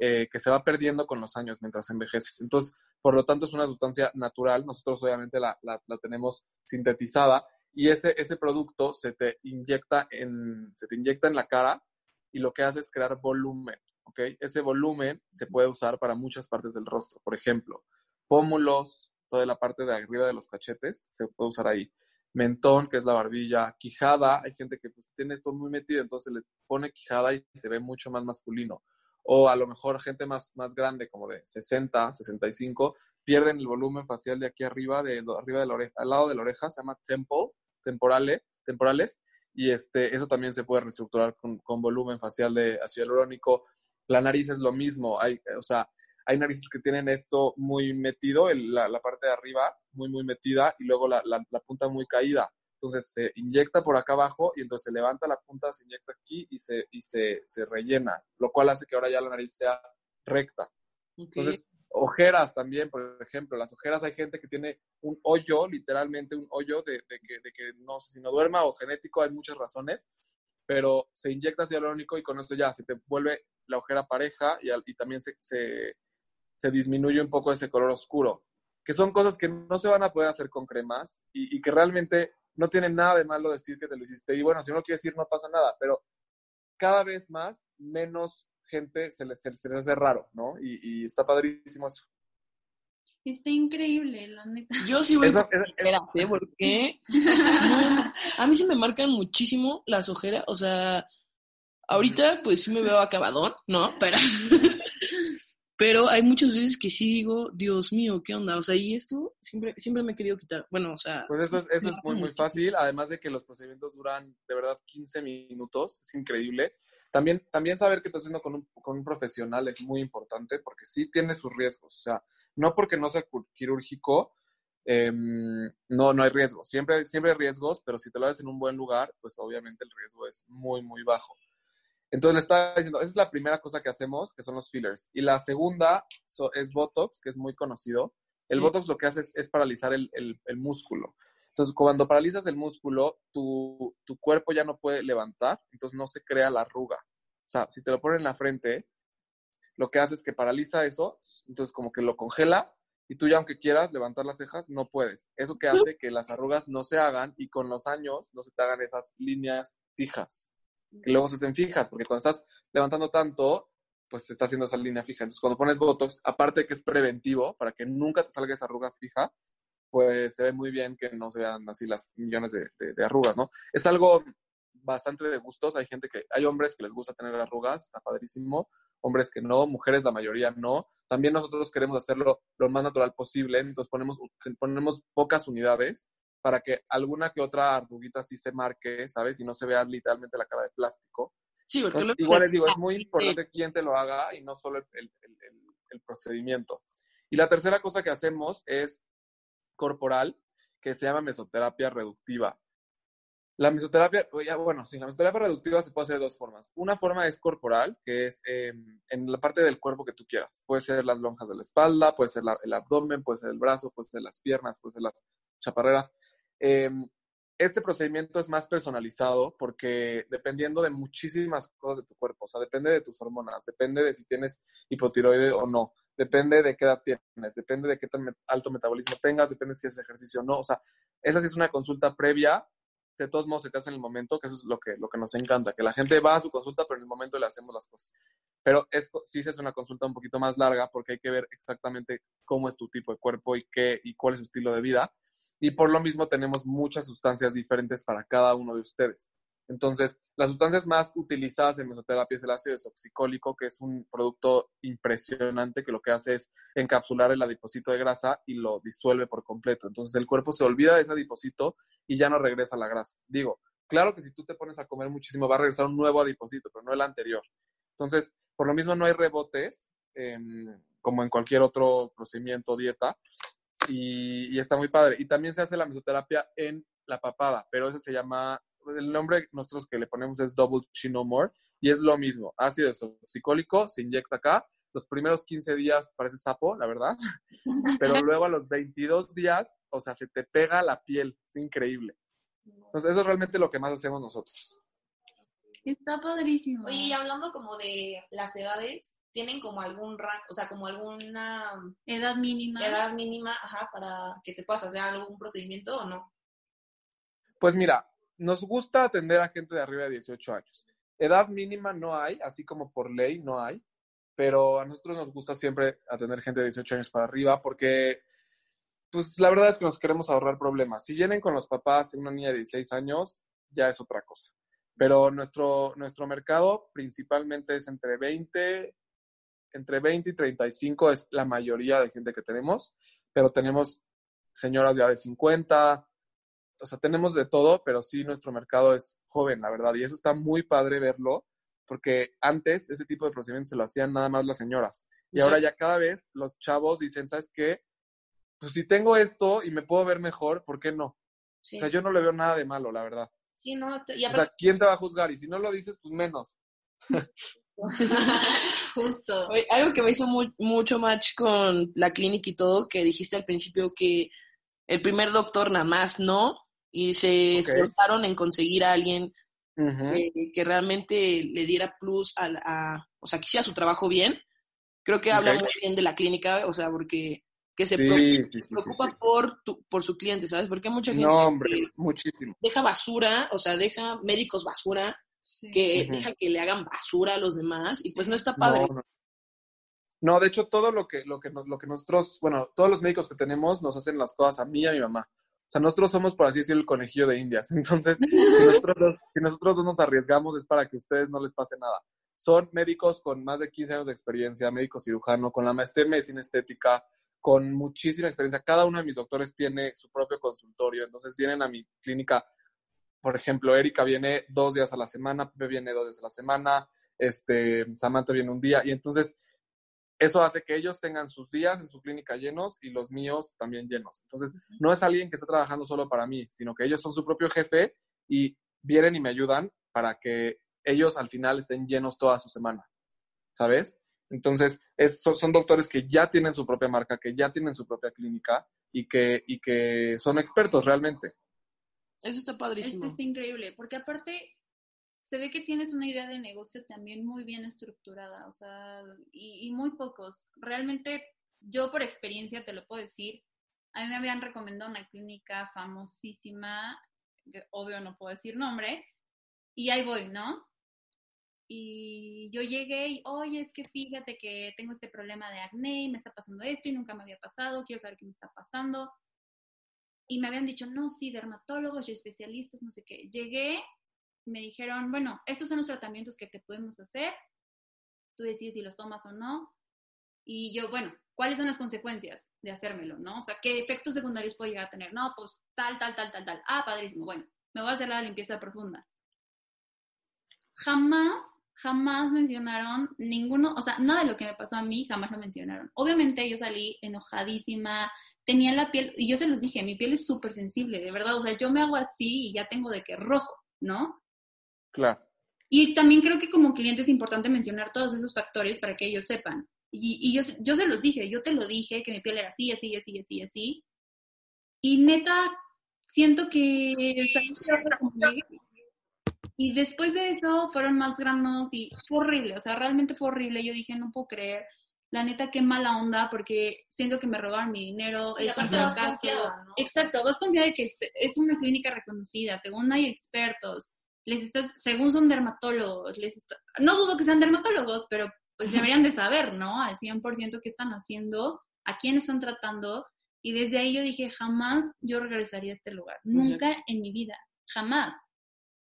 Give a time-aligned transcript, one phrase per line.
[0.00, 2.40] eh, que se va perdiendo con los años mientras envejeces.
[2.40, 4.66] Entonces, por lo tanto, es una sustancia natural.
[4.66, 10.72] Nosotros obviamente la, la, la tenemos sintetizada y ese, ese producto se te, inyecta en,
[10.74, 11.80] se te inyecta en la cara
[12.32, 13.78] y lo que hace es crear volumen.
[14.40, 17.20] Ese volumen se puede usar para muchas partes del rostro.
[17.24, 17.84] Por ejemplo,
[18.26, 21.92] pómulos, toda la parte de arriba de los cachetes, se puede usar ahí.
[22.34, 26.32] Mentón, que es la barbilla, quijada, hay gente que pues, tiene esto muy metido, entonces
[26.32, 28.82] le pone quijada y se ve mucho más masculino.
[29.22, 34.06] O a lo mejor gente más, más grande, como de 60, 65, pierden el volumen
[34.06, 36.80] facial de aquí arriba, de arriba de la oreja, al lado de la oreja, se
[36.80, 37.50] llama temple,
[37.82, 39.20] temporale, temporales,
[39.54, 43.64] y este, eso también se puede reestructurar con, con volumen facial de ácido hialurónico.
[44.08, 45.88] La nariz es lo mismo, hay, o sea,
[46.26, 50.74] hay narices que tienen esto muy metido, la, la, parte de arriba muy, muy metida
[50.78, 52.52] y luego la, la, la, punta muy caída.
[52.74, 56.46] Entonces se inyecta por acá abajo y entonces se levanta la punta, se inyecta aquí
[56.50, 59.80] y se, y se, se rellena, lo cual hace que ahora ya la nariz sea
[60.26, 60.70] recta.
[61.16, 66.46] Entonces, ojeras también, por ejemplo, las ojeras hay gente que tiene un hoyo, literalmente un
[66.50, 69.56] hoyo de, de, que, de que no sé si no duerma o genético, hay muchas
[69.56, 70.06] razones,
[70.68, 74.58] pero se inyecta ácido hialurónico y con eso ya se te vuelve la ojera pareja
[74.60, 78.44] y, también se, se, disminuye un poco ese color oscuro,
[78.84, 81.70] que son cosas que no se van a poder hacer con cremas y, y, que
[81.70, 84.34] realmente no tiene nada de malo decir que te lo hiciste.
[84.34, 86.02] Y bueno, si no lo quieres decir, no pasa nada, pero
[86.76, 90.56] cada vez más, menos gente se les, se les hace raro, ¿no?
[90.60, 92.04] Y, y está padrísimo eso.
[93.30, 94.74] Está increíble, la neta.
[94.86, 96.26] Yo sí voy por esa- ojeras, ¿eh?
[96.26, 100.44] Porque no, a mí se me marcan muchísimo las ojeras.
[100.46, 101.06] O sea,
[101.88, 103.94] ahorita pues sí me veo acabadón, ¿no?
[104.00, 104.16] Pero,
[105.76, 108.56] pero hay muchas veces que sí digo, Dios mío, ¿qué onda?
[108.56, 110.66] O sea, y esto siempre, siempre me he querido quitar.
[110.70, 113.44] Bueno, o sea, Pues eso, es- eso es muy, muy fácil, además de que los
[113.44, 116.74] procedimientos duran de verdad 15 minutos, es increíble.
[117.10, 120.84] También, también saber que estás haciendo con un, con un profesional es muy importante porque
[120.84, 121.96] sí tiene sus riesgos.
[121.96, 122.22] O sea,
[122.58, 123.24] no porque no sea
[123.54, 124.34] quirúrgico,
[124.84, 126.68] em, no, no hay riesgos.
[126.68, 129.84] Siempre, siempre hay riesgos, pero si te lo haces en un buen lugar, pues obviamente
[129.84, 131.36] el riesgo es muy, muy bajo.
[132.10, 135.10] Entonces le estaba diciendo, esa es la primera cosa que hacemos, que son los fillers.
[135.12, 138.14] Y la segunda so- es Botox, que es muy conocido.
[138.48, 138.62] El Sí.
[138.64, 141.14] Botox lo que hace es, es paralizar el, el- el músculo.
[141.50, 146.22] Entonces, cuando paralizas el músculo, tu, tu cuerpo ya no puede levantar, entonces no se
[146.24, 146.96] crea la arruga.
[147.46, 148.86] O sea, si te lo ponen en la frente,
[149.78, 152.74] lo que hace es que paraliza eso, entonces como que lo congela
[153.08, 155.30] y tú ya aunque quieras levantar las cejas, no puedes.
[155.36, 158.50] Eso que hace que las arrugas no se hagan y con los años no se
[158.50, 160.50] te hagan esas líneas fijas,
[161.02, 163.70] que luego se hacen fijas, porque cuando estás levantando tanto,
[164.10, 165.24] pues se está haciendo esa línea fija.
[165.24, 168.66] Entonces cuando pones Botox, aparte de que es preventivo, para que nunca te salga esa
[168.66, 169.32] arruga fija,
[169.90, 173.36] pues se ve muy bien que no se vean así las millones de, de- arrugas,
[173.36, 173.50] ¿no?
[173.72, 174.22] Es algo
[174.72, 175.76] bastante de gustos.
[175.76, 178.68] Hay gente que, hay hombres que les gusta tener arrugas, está padrísimo.
[179.00, 180.86] Hombres que no, mujeres la mayoría no.
[181.08, 184.18] También nosotros queremos hacerlo lo más natural posible, entonces ponemos,
[184.58, 186.08] ponemos pocas unidades
[186.40, 189.38] para que alguna que otra arruguita sí se marque, ¿sabes?
[189.40, 191.34] Y no se vea literalmente la cara de plástico.
[191.66, 194.42] sí, porque Entonces, luego igual les digo, es muy importante quién te lo haga y
[194.42, 195.38] no solo el- el-
[195.90, 196.82] el procedimiento.
[197.30, 199.02] Y la tercera cosa que hacemos es
[199.76, 200.36] corporal,
[200.80, 202.58] que se llama mesoterapia reductiva.
[203.58, 206.70] La mesoterapia, ya, bueno, sí, la mesoterapia reductiva se puede hacer de dos formas.
[206.76, 208.72] Una forma es corporal, que es eh,
[209.08, 210.62] en la parte del cuerpo que tú quieras.
[210.64, 213.58] Puede ser las lonjas de la espalda, puede ser la- el abdomen, puede ser el
[213.58, 215.24] brazo, puede ser las piernas, puede ser las
[215.60, 216.12] chaparreras.
[216.60, 216.88] Eh,
[217.58, 222.60] este procedimiento es más personalizado porque dependiendo de muchísimas cosas de tu cuerpo, o sea,
[222.60, 227.02] depende de tus hormonas, depende de si tienes hipotiroide o no, depende de qué edad
[227.04, 230.60] tienes, depende de qué tan alto metabolismo tengas, depende de si haces ejercicio o no,
[230.60, 230.80] o sea,
[231.20, 232.64] esa sí es una consulta previa,
[233.24, 235.08] de todos modos se te hace en el momento, que eso es lo que, lo
[235.08, 237.46] que nos encanta, que la gente va a su consulta, pero en el momento le
[237.46, 238.12] hacemos las cosas.
[238.62, 242.22] Pero es, sí hace una consulta un poquito más larga porque hay que ver exactamente
[242.44, 245.12] cómo es tu tipo de cuerpo y, qué, y cuál es su estilo de vida.
[245.60, 249.30] Y por lo mismo tenemos muchas sustancias diferentes para cada uno de ustedes.
[249.68, 254.70] Entonces, las sustancias más utilizadas en mesoterapia es el ácido desoxicólico, que es un producto
[254.82, 259.44] impresionante que lo que hace es encapsular el adipocito de grasa y lo disuelve por
[259.44, 259.86] completo.
[259.86, 263.18] Entonces, el cuerpo se olvida de ese adipocito y ya no regresa la grasa.
[263.26, 266.20] Digo, claro que si tú te pones a comer muchísimo va a regresar un nuevo
[266.22, 267.42] adipocito, pero no el anterior.
[267.98, 269.90] Entonces, por lo mismo no hay rebotes,
[271.00, 273.16] como en cualquier otro procedimiento o dieta,
[273.88, 275.16] y, y está muy padre.
[275.18, 278.60] Y también se hace la mesoterapia en la papada, pero ese se llama,
[278.96, 282.54] el nombre nosotros que le ponemos es Double Chin No More, y es lo mismo,
[282.56, 287.16] ácido toxicólico, se inyecta acá, los primeros 15 días parece sapo, la verdad,
[288.00, 292.16] pero luego a los 22 días, o sea, se te pega la piel, es increíble.
[292.64, 294.76] Entonces, eso es realmente lo que más hacemos nosotros.
[295.84, 296.86] Está padrísimo.
[296.86, 301.80] Oye, y hablando como de las edades, ¿tienen como algún rango, o sea, como alguna
[302.04, 302.86] Edad mínima.
[302.86, 306.32] edad mínima, ajá, para que te puedas hacer algún procedimiento o no?
[307.58, 308.06] Pues mira,
[308.38, 310.86] nos gusta atender a gente de arriba de 18 años.
[311.18, 313.82] Edad mínima no hay, así como por ley no hay,
[314.36, 318.22] pero a nosotros nos gusta siempre atender gente de 18 años para arriba porque,
[319.10, 321.04] pues la verdad es que nos queremos ahorrar problemas.
[321.04, 324.48] Si vienen con los papás una niña de 16 años, ya es otra cosa.
[324.96, 328.94] Pero nuestro, nuestro mercado principalmente es entre 20,
[329.72, 332.94] entre 20 y 35 es la mayoría de gente que tenemos,
[333.32, 334.00] pero tenemos
[334.52, 336.07] señoras ya de 50,
[336.80, 340.14] o sea, tenemos de todo, pero sí nuestro mercado es joven, la verdad, y eso
[340.14, 341.44] está muy padre verlo,
[341.86, 345.42] porque antes ese tipo de procedimientos se lo hacían nada más las señoras, y Sí.
[345.44, 347.82] ahora ya cada vez los chavos dicen, ¿sabes qué?
[348.58, 351.16] Pues si tengo esto y me puedo ver mejor, ¿por qué no?
[351.60, 353.30] Sí, O sea, yo no le veo nada de malo, la verdad.
[353.52, 355.30] sí no, este- y O sea, ¿quién te va a juzgar?
[355.32, 356.56] Y si no lo dices, pues menos.
[358.94, 359.48] Justo.
[359.48, 363.36] Oye, algo que me hizo mu- mucho match con la clínica y todo, que dijiste
[363.36, 364.30] al principio que
[364.88, 366.56] el primer doctor nada más no,
[366.90, 369.32] y se esforzaron en conseguir a alguien
[370.12, 374.40] que, que realmente le diera plus a, a- o sea, que hiciera su trabajo bien.
[375.04, 377.44] Creo que habla muy bien de la clínica, o sea, porque
[377.76, 379.12] que se Sí, preocupa, sí, sí, preocupa sí.
[379.20, 380.68] por, tu, por su cliente, ¿sabes?
[380.68, 382.56] Porque hay mucha gente No, hombre, muchísimo.
[382.60, 385.70] deja basura, o sea, deja médicos basura, Sí.
[385.70, 388.86] que deja que le hagan basura a los demás y pues no está padre.
[388.88, 389.02] No, no.
[390.20, 393.00] No, de hecho, todo lo que, lo que, nos- lo que nosotros, bueno, todos los
[393.00, 395.28] médicos que tenemos nos hacen las cosas a mí y a mi mamá.
[395.68, 397.70] O sea, nosotros somos, por así decirlo, el conejillo de indias.
[397.72, 401.76] Entonces, si nosotros, si dos nos arriesgamos es para que a ustedes no les pase
[401.78, 402.00] nada.
[402.38, 406.10] Son médicos con más de 15 años de experiencia, médico cirujano, con la maestría en
[406.12, 407.04] medicina estética,
[407.38, 408.62] con muchísima experiencia.
[408.62, 411.04] Cada uno de mis doctores tiene su propio consultorio.
[411.04, 412.46] Entonces, vienen a mi clínica.
[413.20, 416.30] Por ejemplo, Erika viene dos días a la semana, Pepe viene dos días a la
[416.30, 418.80] semana, este, Samantha viene un día.
[418.86, 419.36] Y entonces,
[420.18, 423.88] eso hace que ellos tengan sus días en su clínica llenos y los míos también
[423.88, 424.20] llenos.
[424.22, 427.24] Entonces, no es alguien que está trabajando solo para mí, sino que ellos son su
[427.24, 427.96] propio jefe
[428.28, 432.88] y vienen y me ayudan para que ellos al final estén llenos toda su semana,
[433.56, 433.98] ¿sabes?
[434.30, 437.86] Entonces, es- son, son doctores que ya tienen su propia marca, que ya tienen su
[437.86, 441.34] propia clínica y que, y que son expertos realmente.
[442.22, 443.04] Eso está Esto padrísimo.
[443.06, 444.56] está increíble, porque aparte
[445.28, 449.68] se ve que tienes una idea de negocio también muy bien estructurada, o sea, y,
[449.68, 450.48] y muy pocos.
[450.56, 451.22] Realmente,
[451.60, 453.42] yo por experiencia te lo puedo decir,
[453.92, 456.98] a mí me habían recomendado una clínica famosísima,
[457.52, 459.04] que obvio no puedo decir nombre,
[459.74, 460.66] y ahí voy, ¿no?
[461.68, 466.08] Y yo llegué y, oye, es que fíjate que tengo este problema de acné y
[466.08, 469.12] me está pasando esto y nunca me había pasado, quiero saber qué me está pasando.
[470.26, 473.28] Y me habían dicho, no, sí, dermatólogos y especialistas, no sé qué.
[473.30, 473.78] Llegué,
[474.48, 477.32] me dijeron, bueno, estos son los tratamientos que te podemos hacer,
[478.36, 479.72] tú decides si los tomas o no.
[480.44, 483.38] Y yo, bueno, ¿cuáles son las consecuencias de hacérmelo, no?
[483.38, 485.12] O sea, ¿qué efectos secundarios puedo llegar a tener?
[485.12, 486.62] No, pues tal, tal, tal, tal, tal.
[486.66, 487.24] Ah, padrísimo.
[487.24, 489.06] Bueno, me voy a hacer la limpieza profunda.
[490.74, 491.42] Jamás,
[491.74, 495.38] jamás mencionaron ninguno, o sea, nada de lo que me pasó a mí, jamás lo
[495.38, 495.90] mencionaron.
[495.94, 498.10] Obviamente yo salí enojadísima,
[498.44, 501.36] tenía la piel, y yo se los dije, mi piel es súper sensible, de verdad,
[501.36, 504.22] o sea, yo me hago así y ya tengo de que rojo, ¿no?
[504.92, 505.20] Claro.
[505.70, 509.26] Y también creo que como cliente es importante mencionar todos esos factores para que ellos
[509.26, 509.68] sepan.
[509.90, 512.48] Y, y yo, yo se los dije, yo te lo dije, que mi piel era
[512.48, 513.84] así, así, así, así, así.
[514.82, 515.50] Y neta,
[516.06, 516.92] siento que.
[519.56, 523.64] Y después de eso fueron más granos y fue horrible, o sea, realmente fue horrible.
[523.64, 524.64] Yo dije, no puedo creer.
[525.10, 528.68] La neta, qué mala onda, porque siento que me robaron mi dinero, Sí, es un
[528.68, 529.26] fracaso.
[529.64, 529.72] ¿no?
[529.76, 533.97] Exacto, vas confiada de que es, es una clínica reconocida, según hay expertos,
[534.28, 539.02] les estás, según son dermatólogos, les está- no dudo que sean dermatólogos, pero pues deberían
[539.02, 539.80] de saber, ¿no?
[539.82, 543.06] Al 100% qué están haciendo, a quién están tratando,
[543.42, 547.38] y desde ahí yo dije, jamás yo regresaría a este lugar, nunca en mi vida,
[547.72, 548.14] jamás.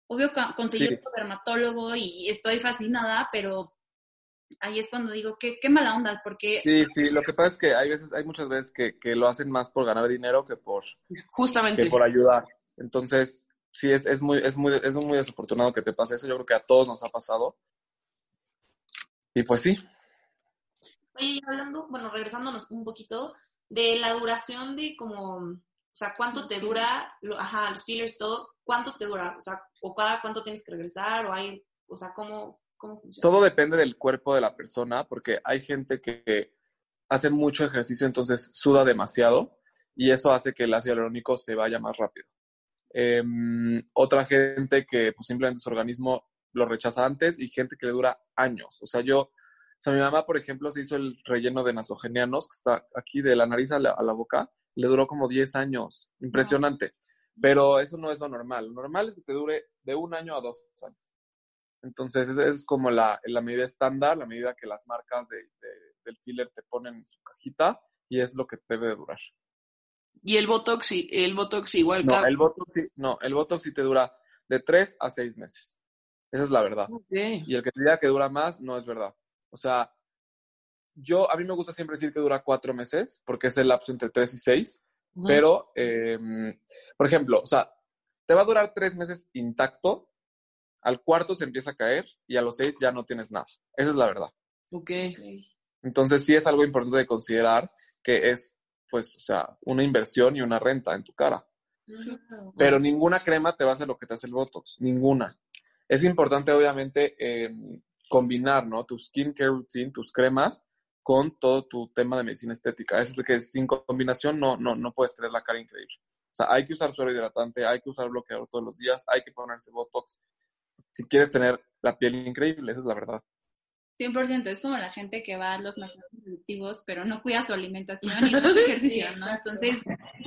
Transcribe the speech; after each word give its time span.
Obvio 0.08 0.30
conseguí 0.56 0.86
Sí. 0.88 0.94
otro 0.96 1.12
dermatólogo 1.16 1.96
y 1.96 2.30
estoy 2.30 2.60
fascinada, 2.60 3.30
pero 3.32 3.74
ahí 4.60 4.78
es 4.78 4.90
cuando 4.90 5.12
digo, 5.14 5.38
qué, 5.40 5.58
qué 5.60 5.70
mala 5.70 5.96
onda, 5.96 6.22
porque 6.24 6.62
Sí, 6.64 6.86
sí, 6.94 7.10
lo 7.10 7.22
que 7.24 7.34
pasa 7.34 7.54
es 7.54 7.58
que 7.60 7.74
hay 7.74 7.90
veces, 7.90 8.14
hay 8.14 8.24
muchas 8.24 8.48
veces 8.50 8.72
que, 8.72 9.00
que 9.00 9.16
lo 9.16 9.28
hacen 9.28 9.50
más 9.50 9.72
por 9.72 9.86
ganar 9.86 10.08
dinero 10.08 10.46
que 10.46 10.58
por, 10.58 10.84
Justamente. 11.32 11.84
que 11.84 11.90
por 11.90 12.04
ayudar. 12.04 12.44
Entonces, 12.78 13.48
sí, 13.74 13.92
es, 13.92 14.06
es, 14.06 14.22
muy, 14.22 14.38
es, 14.42 14.56
muy, 14.56 14.80
es 14.82 14.96
muy 14.96 15.18
desafortunado 15.18 15.74
que 15.74 15.82
te 15.82 15.92
pase 15.92 16.16
eso. 16.16 16.28
Yo 16.28 16.36
creo 16.36 16.46
que 16.46 16.54
a 16.56 16.66
todos 16.66 16.88
nos 16.88 17.04
ha 17.04 17.10
pasado. 17.10 17.58
Y 19.34 19.44
pues 19.44 19.62
sí, 19.62 19.78
Oye, 21.16 21.26
y 21.28 21.42
hablando, 21.48 21.88
bueno, 21.90 22.10
regresándonos 22.10 22.70
un 22.72 22.84
poquito 22.84 23.36
de 23.70 23.98
la 24.00 24.14
duración 24.14 24.76
de 24.76 24.96
como, 24.96 25.36
o 25.38 25.60
sea, 25.92 26.14
cuánto 26.18 26.48
te 26.48 26.60
dura, 26.60 26.86
lo- 27.22 27.40
ajá, 27.40 27.70
los 27.72 27.84
fillers, 27.84 28.18
todo, 28.18 28.50
cuánto 28.64 28.96
te 28.98 29.06
dura, 29.06 29.36
o 29.38 29.42
sea, 29.42 29.62
o 29.82 29.94
cada 29.94 30.22
cuánto 30.22 30.44
tienes 30.44 30.64
que 30.64 30.72
regresar, 30.72 31.26
o 31.28 31.34
hay, 31.34 31.64
o 31.88 31.98
sea, 31.98 32.14
cómo, 32.16 32.52
cómo 32.78 32.98
funciona. 32.98 33.22
todo 33.22 33.44
depende 33.44 33.78
del 33.78 33.98
cuerpo 33.98 34.34
de 34.34 34.42
la 34.42 34.56
persona, 34.56 35.08
porque 35.08 35.40
hay 35.44 35.62
gente 35.62 36.02
que 36.02 36.56
hace 37.10 37.30
mucho 37.30 37.66
ejercicio, 37.66 38.08
entonces 38.08 38.50
suda 38.54 38.84
demasiado, 38.84 39.60
y 39.96 40.10
eso 40.10 40.32
hace 40.32 40.54
que 40.54 40.64
el 40.64 40.74
ácido 40.74 40.96
hialurónico 40.96 41.38
se 41.38 41.54
vaya 41.54 41.78
más 41.80 41.96
rápido. 41.98 42.28
Em, 42.94 43.82
otra 43.94 44.26
gente 44.26 44.86
que 44.86 45.14
pues, 45.14 45.26
simplemente 45.28 45.60
su 45.62 45.70
organismo 45.70 46.28
lo 46.54 46.66
rechaza 46.68 47.06
antes 47.06 47.40
y 47.40 47.48
gente 47.50 47.76
que 47.80 47.88
le 47.88 47.92
dura 47.92 48.20
años. 48.36 48.80
O 48.82 48.88
sea, 48.88 49.02
yo, 49.02 49.20
o 49.22 49.32
sea, 49.80 49.92
mi 49.94 50.00
mamá, 50.00 50.26
por 50.26 50.38
ejemplo, 50.38 50.72
se 50.72 50.82
hizo 50.82 50.96
el 50.96 51.20
relleno 51.26 51.64
de 51.64 51.74
nasogenianos, 51.74 52.48
que 52.48 52.56
está 52.58 52.88
aquí 52.96 53.22
de 53.22 53.36
la 53.36 53.48
nariz 53.48 53.72
a 53.72 53.80
la, 53.80 53.92
a 53.92 54.04
la 54.04 54.14
boca, 54.14 54.52
le 54.76 54.88
duró 54.88 55.08
como 55.08 55.28
10 55.28 55.56
años. 55.56 56.10
Impresionante. 56.20 56.92
Pero 57.42 57.80
eso 57.80 57.98
no 57.98 58.12
es 58.12 58.20
lo 58.20 58.30
normal. 58.30 58.68
Lo 58.68 58.74
normal 58.74 59.10
es 59.10 59.16
que 59.16 59.22
te 59.22 59.34
dure 59.34 59.66
de 59.84 59.96
un 59.96 60.14
año 60.14 60.36
a 60.38 60.42
dos 60.42 60.64
años. 60.84 60.98
Entonces, 61.82 62.30
esa 62.30 62.48
es 62.48 62.66
como 62.66 62.92
la, 62.92 63.20
la 63.26 63.42
medida 63.42 63.66
estándar, 63.66 64.18
la 64.18 64.26
medida 64.28 64.56
que 64.56 64.68
las 64.68 64.86
marcas 64.88 65.28
de, 65.30 65.38
de- 65.38 65.94
del 66.06 66.18
filler 66.20 66.52
te 66.54 66.62
ponen 66.64 66.96
en 66.96 67.10
su 67.10 67.22
cajita 67.24 67.80
y 68.10 68.20
es 68.20 68.36
lo 68.36 68.46
que 68.46 68.58
debe 68.70 68.88
de 68.88 68.96
durar. 68.96 69.18
Y 70.22 70.38
el 70.38 70.48
Botox, 70.48 70.92
el 71.12 71.34
Botox 71.34 71.76
igual. 71.76 72.06
No, 72.06 72.14
cada- 72.14 72.28
el 72.28 72.38
Botox 72.38 72.74
no, 72.96 73.18
el 73.22 73.34
Botox 73.34 73.64
sí 73.64 73.74
te 73.74 73.82
dura 73.82 74.16
de 74.48 74.60
tres 74.60 74.96
a 75.00 75.10
seis 75.10 75.36
meses. 75.38 75.78
Esa 76.32 76.44
es 76.44 76.50
la 76.50 76.62
verdad. 76.62 76.88
Y 77.10 77.56
el 77.56 77.64
que 77.64 77.72
te 77.72 77.82
diga 77.82 78.00
que 78.00 78.08
dura 78.08 78.30
más, 78.30 78.60
no 78.62 78.78
es 78.78 78.86
verdad. 78.86 79.14
O 79.52 79.58
sea, 79.58 79.94
yo, 80.96 81.30
a 81.30 81.36
mí 81.38 81.44
me 81.44 81.54
gusta 81.54 81.74
siempre 81.74 81.96
decir 81.96 82.14
que 82.14 82.20
dura 82.20 82.44
cuatro 82.44 82.74
meses, 82.74 83.22
porque 83.26 83.48
es 83.48 83.58
el 83.58 83.68
lapso 83.68 83.92
entre 83.92 84.10
tres 84.10 84.34
y 84.34 84.38
seis, 84.38 84.84
Ujú. 85.16 85.28
pero, 85.28 85.72
eh, 85.76 86.18
por 86.98 87.08
ejemplo, 87.08 87.40
o 87.42 87.46
sea, 87.48 87.72
te 88.26 88.34
va 88.34 88.42
a 88.42 88.46
durar 88.46 88.74
tres 88.74 88.96
meses 88.96 89.28
intacto, 89.34 90.10
al 90.82 91.02
cuarto 91.02 91.36
se 91.36 91.46
empieza 91.46 91.72
a 91.72 91.76
caer 91.76 92.06
y 92.28 92.36
a 92.38 92.42
los 92.42 92.58
seis 92.58 92.76
ya 92.82 92.92
no 92.92 93.06
tienes 93.06 93.32
nada. 93.32 93.46
Esa 93.76 93.90
es 93.92 93.96
la 93.96 94.08
verdad. 94.08 94.30
Ok. 94.72 94.92
Entonces 95.82 96.26
sí 96.26 96.36
es 96.36 96.48
algo 96.48 96.64
importante 96.64 96.98
de 96.98 97.06
considerar 97.08 97.72
que 98.04 98.30
es, 98.32 98.58
pues, 98.94 99.16
o 99.16 99.22
sea, 99.22 99.58
una 99.62 99.82
inversión 99.82 100.36
y 100.36 100.42
una 100.44 100.60
renta 100.60 100.94
en 100.94 101.04
tu 101.04 101.14
cara. 101.14 101.44
Pero 102.56 102.78
ninguna 102.78 103.24
crema 103.24 103.58
te 103.58 103.64
va 103.64 103.72
a 103.72 103.74
hacer 103.74 103.88
lo 103.88 103.98
que 103.98 104.06
te 104.06 104.14
hace 104.14 104.28
el 104.28 104.34
Botox, 104.34 104.78
ninguna. 104.82 105.36
Es 105.90 106.04
importante, 106.04 106.52
obviamente, 106.52 107.16
eh, 107.18 107.50
combinar, 108.08 108.68
¿no? 108.68 108.86
Tu 108.86 109.00
skincare 109.00 109.50
routine, 109.50 109.90
tus 109.90 110.12
cremas, 110.12 110.64
con 111.02 111.40
todo 111.40 111.66
tu 111.66 111.88
tema 111.88 112.18
de 112.18 112.24
medicina 112.24 112.54
estética. 112.54 113.02
Es 113.02 113.16
que 113.26 113.42
sin 113.42 113.66
combinación 113.66 114.40
no, 114.40 114.58
no, 114.58 114.76
no 114.76 114.94
puedes 114.94 115.16
tener 115.16 115.32
la 115.32 115.42
cara 115.42 115.60
increíble. 115.60 115.96
O 116.32 116.36
sea, 116.36 116.54
hay 116.54 116.68
que 116.68 116.74
usar 116.74 116.94
suero 116.94 117.12
hidratante, 117.12 117.66
hay 117.66 117.82
que 117.82 117.90
usar 117.90 118.10
bloqueador 118.10 118.46
todos 118.46 118.64
los 118.64 118.78
días, 118.78 119.04
hay 119.08 119.24
que 119.24 119.32
ponerse 119.32 119.72
Botox 119.72 120.22
si 120.92 121.08
quieres 121.08 121.32
tener 121.32 121.60
la 121.82 121.98
piel 121.98 122.14
increíble, 122.28 122.72
esa 122.72 122.82
es 122.82 122.86
la 122.86 122.94
verdad. 122.94 123.24
100%, 124.00 124.48
es 124.48 124.60
como 124.60 124.78
la 124.78 124.92
gente 124.92 125.22
que 125.22 125.38
va 125.38 125.54
a 125.54 125.62
los 125.62 125.78
masajes 125.78 126.10
productivos, 126.22 126.84
pero 126.86 127.06
no 127.06 127.22
cuida 127.22 127.46
su 127.46 127.54
alimentación 127.54 128.12
y 128.28 128.32
no 128.32 128.38
hace 128.40 128.64
ejercicio, 128.64 129.06
¿no? 129.18 129.28
Entonces, 129.30 129.78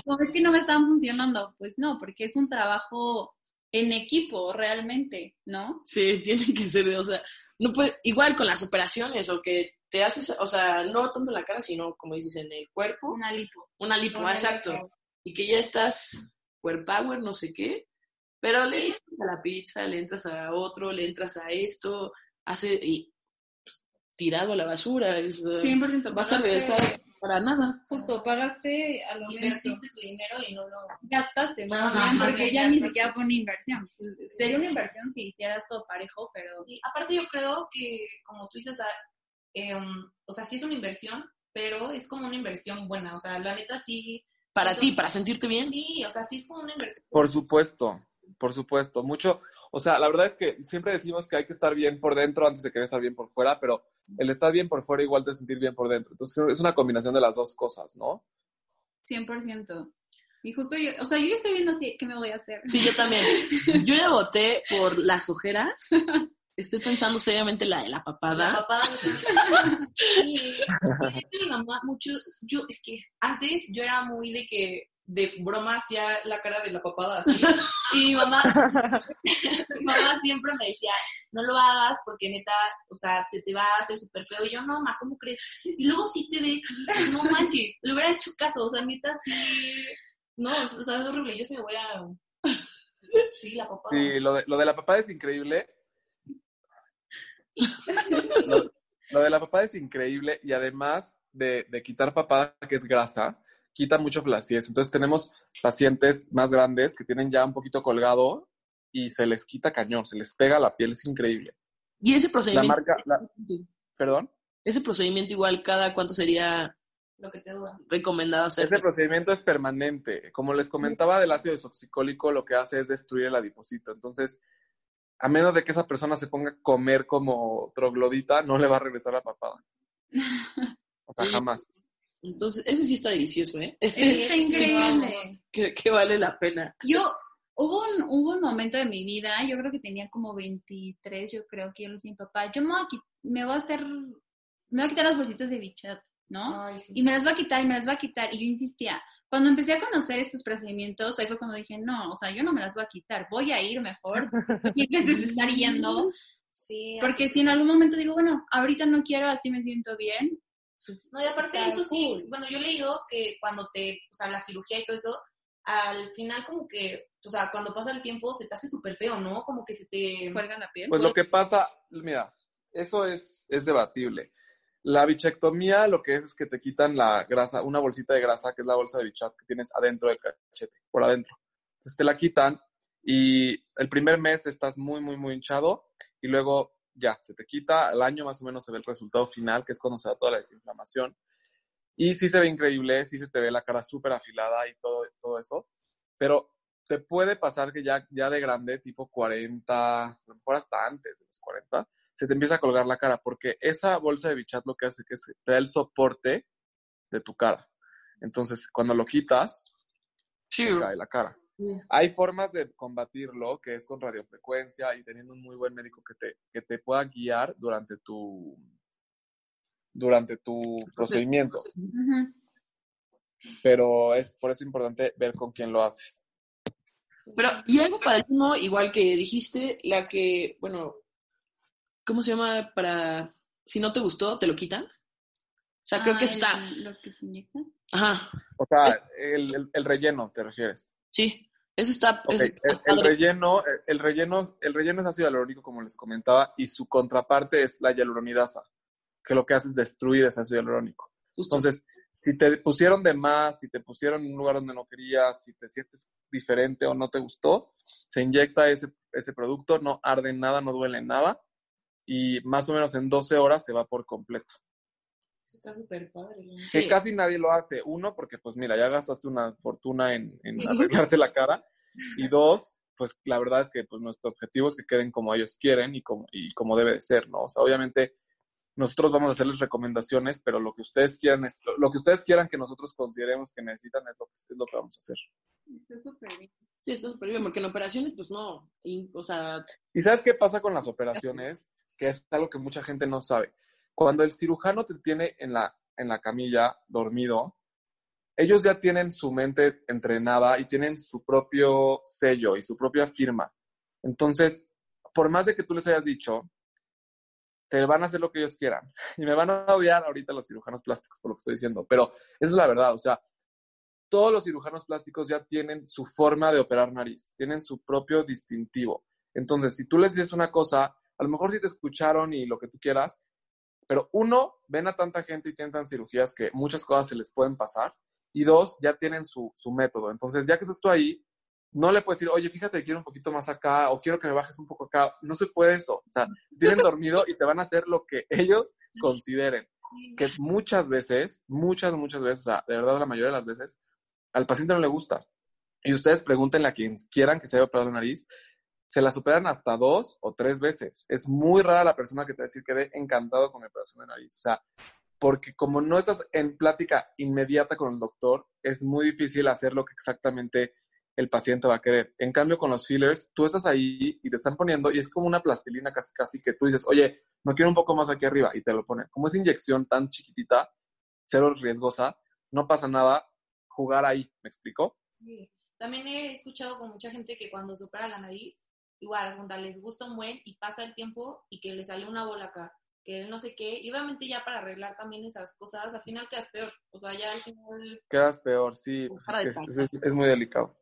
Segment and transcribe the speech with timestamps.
[0.05, 3.35] como es que no me están funcionando, pues no, porque es un trabajo
[3.73, 5.83] en equipo realmente, ¿no?
[5.85, 7.23] Sí, tiene que ser, o sea,
[7.59, 11.35] no puede, igual con las operaciones o que te haces, o sea, no tanto en
[11.35, 13.71] la cara, sino como dices, en el cuerpo, Una lipo.
[13.79, 14.91] una lipo, exacto, lipo.
[15.25, 17.87] y que ya estás power power, no sé qué,
[18.41, 22.13] pero le entras a la pizza, le entras a otro, le entras a esto,
[22.45, 23.13] hace, y
[24.17, 26.13] tirado a la basura, es, uh, 100%.
[26.15, 27.83] vas a regresar para nada.
[27.89, 29.31] Justo, pagaste a lo.
[29.31, 30.77] Invertiste tu dinero y no lo...
[31.03, 33.91] Gastaste, más Ajá, bien, porque ya ni siquiera fue una inversión.
[34.37, 38.59] Sería una inversión si hicieras todo parejo, pero Sí, aparte yo creo que, como tú
[38.59, 38.79] dices,
[39.55, 39.85] em,
[40.27, 43.55] o sea, sí es una inversión, pero es como una inversión buena, o sea, la
[43.55, 45.69] neta sí, Para ti, para sentirte bien.
[45.69, 47.07] sí, o sea, sí es como una inversión.
[47.11, 48.01] Por supuesto,
[48.39, 49.03] por supuesto.
[49.03, 52.15] Mucho, o sea, la verdad es que siempre decimos que hay que estar bien por
[52.15, 53.85] dentro antes de querer estar bien por fuera, pero
[54.19, 56.13] el estar bien por fuera igual te sentir bien por dentro.
[56.13, 58.25] Entonces creo que es una combinación de las dos cosas, ¿no?
[59.09, 59.93] 100%.
[60.43, 62.61] Y justo yo, o sea, yo ya estoy viendo así, qué me voy a hacer.
[62.65, 63.25] Sí, yo también.
[63.85, 65.89] Yo ya voté por las ojeras.
[66.57, 68.53] Estoy pensando seriamente la de la La papada.
[68.67, 68.83] papada.
[69.97, 70.41] Sí,
[71.43, 72.11] mi mamá, mucho,
[72.43, 76.73] yo, es que antes yo era muy de que de broma hacía la cara de
[76.73, 77.41] la papada así.
[77.95, 78.43] Y mi mamá,
[79.79, 80.91] mi mamá siempre me decía,
[81.31, 82.53] no lo hagas porque neta,
[82.89, 84.45] o sea, se te va a hacer súper feo.
[84.45, 85.39] Y yo, no, ma, ¿cómo crees?
[85.65, 88.85] Y luego sí te ves y dices, no manches, le hubiera hecho caso, o sea,
[88.85, 89.87] neta sí.
[90.37, 92.53] No, o sea, es horrible, yo sí me voy a.
[93.31, 93.91] Sí, la papada.
[93.91, 95.71] Sí, lo de, lo de la papada es increíble.
[98.47, 98.71] Lo,
[99.11, 103.41] lo de la papada es increíble y además de, de quitar papada, que es grasa,
[103.77, 104.69] quita mucho flacidez.
[104.69, 105.31] Entonces tenemos
[105.63, 108.49] pacientes más grandes que tienen ya un poquito colgado
[108.91, 111.55] y se les quita cañón, se les pega la piel, es increíble.
[112.01, 112.69] Y ese La procedimiento.
[112.69, 113.21] marca, la-
[113.97, 114.31] perdón,
[114.65, 116.77] Ese procedimiento igual cada cuánto sería
[117.19, 117.79] Lo que te dura.
[117.89, 118.65] recomendado hacer.
[118.65, 120.33] ese procedimiento es permanente.
[120.33, 123.93] Como les comentaba del ácido desoxicólico, lo que hace es destruir el adipocito.
[123.93, 124.41] Entonces,
[125.21, 128.77] a menos de que esa persona se ponga a comer como troglodita, no le va
[128.77, 129.63] a regresar la papada.
[131.09, 131.31] O sea, Sí.
[131.31, 131.69] jamás.
[132.23, 133.77] Entonces, ese sí está delicioso, ¿eh?
[133.81, 135.43] Está increíble.
[135.53, 136.75] que, que vale la pena.
[136.85, 137.01] Yo,
[137.57, 141.47] hubo un, hubo un momento de mi vida, yo creo que tenía como 23, yo
[141.47, 142.87] creo que yo le decía a mi papá, yo me voy a,
[143.23, 146.63] me voy a hacer, me voy a quitar las bolsitas de bichat, ¿no?
[146.63, 146.93] Ay, sí.
[146.97, 148.33] Y me las va a quitar y me las va a quitar.
[148.33, 149.03] Y yo insistía.
[149.29, 152.53] Cuando empecé a conocer estos procedimientos, ahí fue cuando dije, no, o sea, yo no
[152.53, 154.31] me las voy a quitar, voy a ir mejor.
[154.75, 156.09] Y se estar yendo.
[156.51, 160.41] Sí, Porque si en algún momento digo, bueno, ahorita no quiero, así me siento bien,
[160.87, 164.15] pues No, y aparte de eso sí, bueno, yo he leído que cuando te, o
[164.15, 165.19] sea, la cirugía y todo eso,
[165.65, 169.21] al final como que, o sea, cuando pasa el tiempo se te hace súper feo,
[169.21, 169.43] ¿no?
[169.45, 170.33] Como que se te...
[170.33, 170.89] cuelga la piel.
[170.89, 172.33] Pues lo que pasa, mira,
[172.73, 174.33] eso es, es debatible.
[174.85, 178.55] La bichectomía lo que es es que te quitan la grasa, una bolsita de grasa,
[178.55, 181.37] que es la bolsa de bichat que tienes adentro del cachete, por adentro.
[181.79, 182.61] Entonces te la quitan
[183.03, 185.89] y el primer mes estás muy, muy, muy hinchado
[186.21, 189.27] y luego ya, se te quita, al año más o menos se ve el resultado
[189.29, 191.17] final, que es cuando se da toda la desinflamación.
[191.97, 195.07] Y sí se ve increíble, sí se te ve la cara súper afilada y todo,
[195.21, 195.69] todo eso,
[196.19, 196.53] pero
[196.89, 201.19] te puede pasar que ya, ya de grande, tipo 40, a lo mejor hasta antes
[201.19, 204.65] de los 40, se te empieza a colgar la cara, porque esa bolsa de bichat
[204.67, 206.47] lo que hace que es que te da el soporte
[207.11, 207.69] de tu cara.
[208.21, 209.73] Entonces, cuando lo quitas,
[210.49, 211.37] Sí, te cae la cara.
[211.57, 211.65] Sí.
[211.89, 216.15] Hay formas de combatirlo, que es con radiofrecuencia y teniendo un muy buen médico que
[216.15, 218.59] te, que te pueda guiar durante tu,
[219.93, 221.61] durante tu procedimiento.
[223.63, 226.23] Pero es por eso importante ver con quién lo haces.
[227.37, 230.95] Pero, y algo para el uno, igual que dijiste, la que, bueno,
[232.05, 233.33] ¿cómo se llama para,
[233.65, 234.85] si no te gustó, te lo quitan?
[234.85, 234.89] O
[235.89, 237.61] sea, creo Ah, que está, el- ¿Lo que se inyecta?
[237.93, 240.93] ajá, O sea, el, el- el relleno, ¿te refieres?
[241.11, 241.46] sí,
[241.77, 243.09] eso está, eso el, está el padre.
[243.11, 247.81] relleno, el, relleno, el relleno es ácido hialurónico, como les comentaba, y su contraparte es
[247.83, 248.63] la hialuronidasa,
[249.23, 251.13] que lo que hace es destruir ese ácido hialurónico.
[251.35, 251.57] Justo.
[251.57, 255.45] Entonces, si te pusieron de más, si te pusieron en un lugar donde no querías,
[255.45, 260.31] si te sientes diferente o no te gustó, se inyecta ese, ese producto, no arde
[260.31, 261.41] en nada, no duele en nada,
[262.07, 264.55] y más o menos en 12 horas se va por completo.
[265.57, 266.45] Está súper padre.
[266.45, 266.59] ¿no?
[266.69, 266.81] Sí.
[266.81, 267.83] Que casi nadie lo hace.
[267.85, 271.65] Uno, porque pues mira, ya gastaste una fortuna en, en arreglarte la cara.
[272.19, 275.57] Y dos, pues la verdad es que pues nuestro objetivo es que queden como ellos
[275.59, 277.45] quieren y como, y como debe de ser, ¿no?
[277.45, 278.17] O sea, obviamente
[278.75, 282.23] nosotros vamos a hacerles recomendaciones, pero lo que ustedes quieran es, lo, lo que ustedes
[282.23, 285.17] quieran que nosotros consideremos que necesitan es lo que, es lo que vamos a hacer.
[285.81, 286.53] Está súper bien.
[286.83, 289.65] Sí, está súper bien, porque en operaciones, pues no, y, o sea,
[289.95, 291.67] ¿Y sabes qué pasa con las operaciones?
[291.97, 293.53] que es algo que mucha gente no sabe.
[293.97, 297.57] Cuando el cirujano te tiene en la, en la camilla dormido,
[298.37, 303.51] ellos ya tienen su mente entrenada y tienen su propio sello y su propia firma.
[304.03, 304.69] Entonces,
[305.15, 306.51] por más de que tú les hayas dicho,
[307.71, 308.93] te van a hacer lo que ellos quieran.
[309.17, 312.13] Y me van a odiar ahorita los cirujanos plásticos por lo que estoy diciendo, pero
[312.39, 312.93] es la verdad.
[312.93, 313.19] O sea,
[314.11, 319.07] todos los cirujanos plásticos ya tienen su forma de operar nariz, tienen su propio distintivo.
[319.33, 322.59] Entonces, si tú les dices una cosa, a lo mejor sí te escucharon y lo
[322.59, 323.19] que tú quieras,
[323.87, 327.57] pero uno, ven a tanta gente y tienen cirugías que muchas cosas se les pueden
[327.57, 327.95] pasar.
[328.33, 330.11] Y dos, ya tienen su, su método.
[330.11, 331.25] Entonces, ya que estás tú ahí,
[331.73, 334.35] no le puedes decir, oye, fíjate, quiero un poquito más acá o quiero que me
[334.35, 335.15] bajes un poco acá.
[335.23, 335.97] No se puede eso.
[335.97, 336.27] O sea,
[336.59, 339.67] tienen dormido y te van a hacer lo que ellos consideren.
[340.17, 343.79] Que muchas veces, muchas, muchas veces, o sea, de verdad la mayoría de las veces,
[344.33, 345.27] al paciente no le gusta.
[345.83, 348.27] Y ustedes pregúntenle a quien quieran que se haya operado la nariz,
[348.89, 351.05] se la superan hasta dos o tres veces.
[351.09, 353.69] Es muy rara la persona que te va a decir que ve encantado con la
[353.69, 354.37] operación de nariz.
[354.37, 354.63] O sea,
[355.19, 359.85] porque como no estás en plática inmediata con el doctor, es muy difícil hacer lo
[359.85, 360.75] que exactamente
[361.17, 362.15] el paciente va a querer.
[362.19, 365.27] En cambio, con los fillers, tú estás ahí y te están poniendo y es como
[365.27, 368.51] una plastilina casi, casi que tú dices, oye, no quiero un poco más aquí arriba
[368.55, 369.05] y te lo pone.
[369.11, 370.71] Como es inyección tan chiquitita,
[371.27, 372.19] cero riesgosa,
[372.53, 373.27] no pasa nada,
[373.69, 374.99] jugar ahí, ¿me explico?
[375.11, 375.51] Sí.
[375.79, 378.59] También he escuchado con mucha gente que cuando se opera la nariz,
[379.01, 382.47] igual, les gusta un buen y pasa el tiempo y que le sale una bola
[382.47, 382.73] acá,
[383.05, 386.49] que no sé qué, y obviamente ya para arreglar también esas cosas, al final quedas
[386.53, 388.03] peor, o sea, ya al final...
[388.09, 390.77] Quedas peor, sí, pues es, es, muy delicado.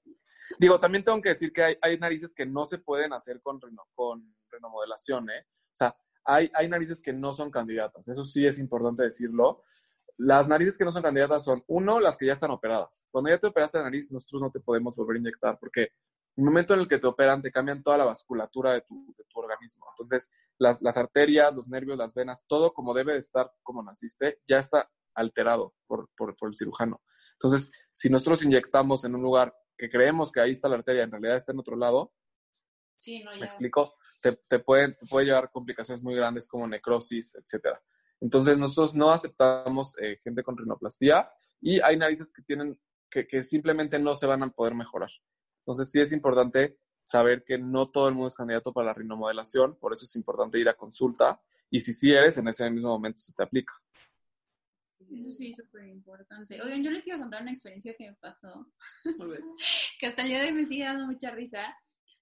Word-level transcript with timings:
Digo, 0.59 0.79
también 0.79 1.05
tengo 1.05 1.21
que 1.21 1.31
decir 1.31 1.53
que 1.53 1.63
hay, 1.63 1.77
hay 1.81 1.99
narices 1.99 2.35
que 2.35 2.47
no 2.47 2.67
se 2.67 2.79
pueden 2.79 3.13
hacer 3.13 3.41
con, 3.43 3.61
reno, 3.61 3.83
con 3.95 4.23
renomodelación, 4.51 5.31
¿eh? 5.31 5.47
O 5.73 5.77
sea, 5.77 5.97
hay, 6.25 6.51
hay 6.55 6.69
narices 6.69 7.03
que 7.03 7.13
no 7.13 7.33
son 7.33 7.51
candidatas, 7.51 8.09
eso 8.09 8.25
sí 8.25 8.47
es 8.47 8.59
importante 8.59 9.03
decirlo. 9.03 9.63
Las 10.17 10.47
narices 10.47 10.79
que 10.79 10.85
no 10.85 10.93
son 10.93 11.03
candidatas 11.03 11.45
son, 11.45 11.65
uno, 11.67 11.99
las 11.99 12.17
que 12.17 12.27
ya 12.27 12.35
están 12.35 12.53
operadas. 12.53 13.07
Cuando 13.11 13.31
ya 13.31 13.39
te 13.39 13.49
operaste 13.49 13.79
la 13.79 13.85
nariz, 13.85 14.13
nosotros 14.13 14.43
no 14.43 14.51
te 14.51 14.61
podemos 14.61 14.95
volver 14.95 15.17
a 15.17 15.19
inyectar 15.19 15.59
porque 15.59 15.89
el 16.37 16.45
momento 16.45 16.75
en 16.75 16.81
el 16.81 16.89
que 16.89 16.99
te 16.99 17.07
operan, 17.07 17.43
te 17.43 17.53
cambian 17.53 17.83
toda 17.83 17.99
la 17.99 18.05
vasculatura 18.05 18.73
de 18.73 18.81
tu, 18.83 19.15
de 19.17 19.25
tu 19.25 19.39
organismo. 19.39 19.87
Entonces, 19.91 20.31
las, 20.59 20.83
las, 20.83 20.97
arterias, 20.97 21.55
los 21.55 21.69
nervios, 21.69 21.97
las 21.97 22.15
venas, 22.15 22.45
todo 22.47 22.73
como 22.73 22.95
debe 22.95 23.13
de 23.13 23.21
estar 23.21 23.53
como 23.63 23.83
naciste, 23.83 24.41
ya 24.49 24.59
está 24.59 24.91
alterado 25.15 25.75
por, 25.87 26.09
por, 26.17 26.37
por 26.37 26.49
el 26.49 26.55
cirujano. 26.55 27.03
Entonces, 27.35 27.71
si 27.93 28.11
nosotros 28.11 28.45
inyectamos 28.45 29.05
en 29.05 29.15
un 29.15 29.23
lugar 29.23 29.55
que 29.77 29.89
creemos 29.89 30.33
que 30.33 30.41
ahí 30.41 30.53
está 30.53 30.69
la 30.69 30.77
arteria, 30.77 31.05
en 31.05 31.13
realidad 31.13 31.37
está 31.37 31.53
en 31.53 31.61
otro 31.61 31.77
lado, 31.77 32.13
sí, 32.99 33.23
no, 33.23 33.33
ya. 33.33 33.41
¿me 33.41 33.47
explico? 33.47 33.95
Te, 34.21 34.33
te, 34.49 34.59
pueden, 34.59 34.97
te 34.97 35.07
puede 35.07 35.27
llevar 35.27 35.51
complicaciones 35.51 36.03
muy 36.03 36.15
grandes 36.15 36.49
como 36.49 36.67
necrosis, 36.67 37.35
etcétera. 37.35 37.81
Entonces, 38.21 38.59
nosotros 38.59 38.95
no 38.95 39.11
aceptamos 39.11 39.97
eh, 39.99 40.19
gente 40.23 40.43
con 40.43 40.57
rinoplastía 40.57 41.31
y 41.61 41.81
hay 41.81 41.97
narices 41.97 42.33
que 42.33 42.43
tienen, 42.43 42.81
que, 43.11 43.27
que 43.27 43.45
simplemente 43.45 43.99
no 43.99 44.15
se 44.15 44.27
van 44.27 44.43
a 44.43 44.51
poder 44.51 44.75
mejorar. 44.75 45.11
Entonces, 45.65 45.91
sí 45.91 46.01
es 46.01 46.13
importante 46.13 46.79
saber 47.03 47.43
que 47.45 47.59
no 47.59 47.91
todo 47.91 48.09
el 48.09 48.15
mundo 48.15 48.29
es 48.29 48.35
candidato 48.35 48.73
para 48.73 48.89
la 48.89 48.95
rinomodelación, 48.95 49.77
por 49.77 49.93
eso 49.93 50.05
es 50.05 50.15
importante 50.17 50.59
ir 50.59 50.69
a 50.69 50.77
consulta 50.77 51.41
y 51.71 51.81
si 51.81 51.93
sí 51.93 52.13
eres, 52.13 52.37
en 52.37 52.49
ese 52.49 52.69
mismo 52.71 52.91
momento 52.91 53.19
se 53.19 53.33
te 53.33 53.43
aplica. 53.43 53.73
Eso 55.01 55.31
sí, 55.33 55.51
es 55.51 55.57
súper 55.57 55.87
importante. 55.89 56.61
Oigan, 56.63 56.83
yo 56.83 56.91
les 56.91 57.07
iba 57.07 57.17
a 57.17 57.21
contar 57.21 57.43
una 57.43 57.53
experiencia 57.53 57.95
que 57.97 58.11
me 58.11 58.17
pasó, 58.17 58.67
que 59.99 60.07
hasta 60.07 60.23
el 60.23 60.29
día 60.29 60.41
de 60.41 60.47
hoy 60.47 60.53
me 60.53 60.67
sigue 60.67 60.85
dando 60.85 61.07
mucha 61.07 61.31
risa, 61.31 61.77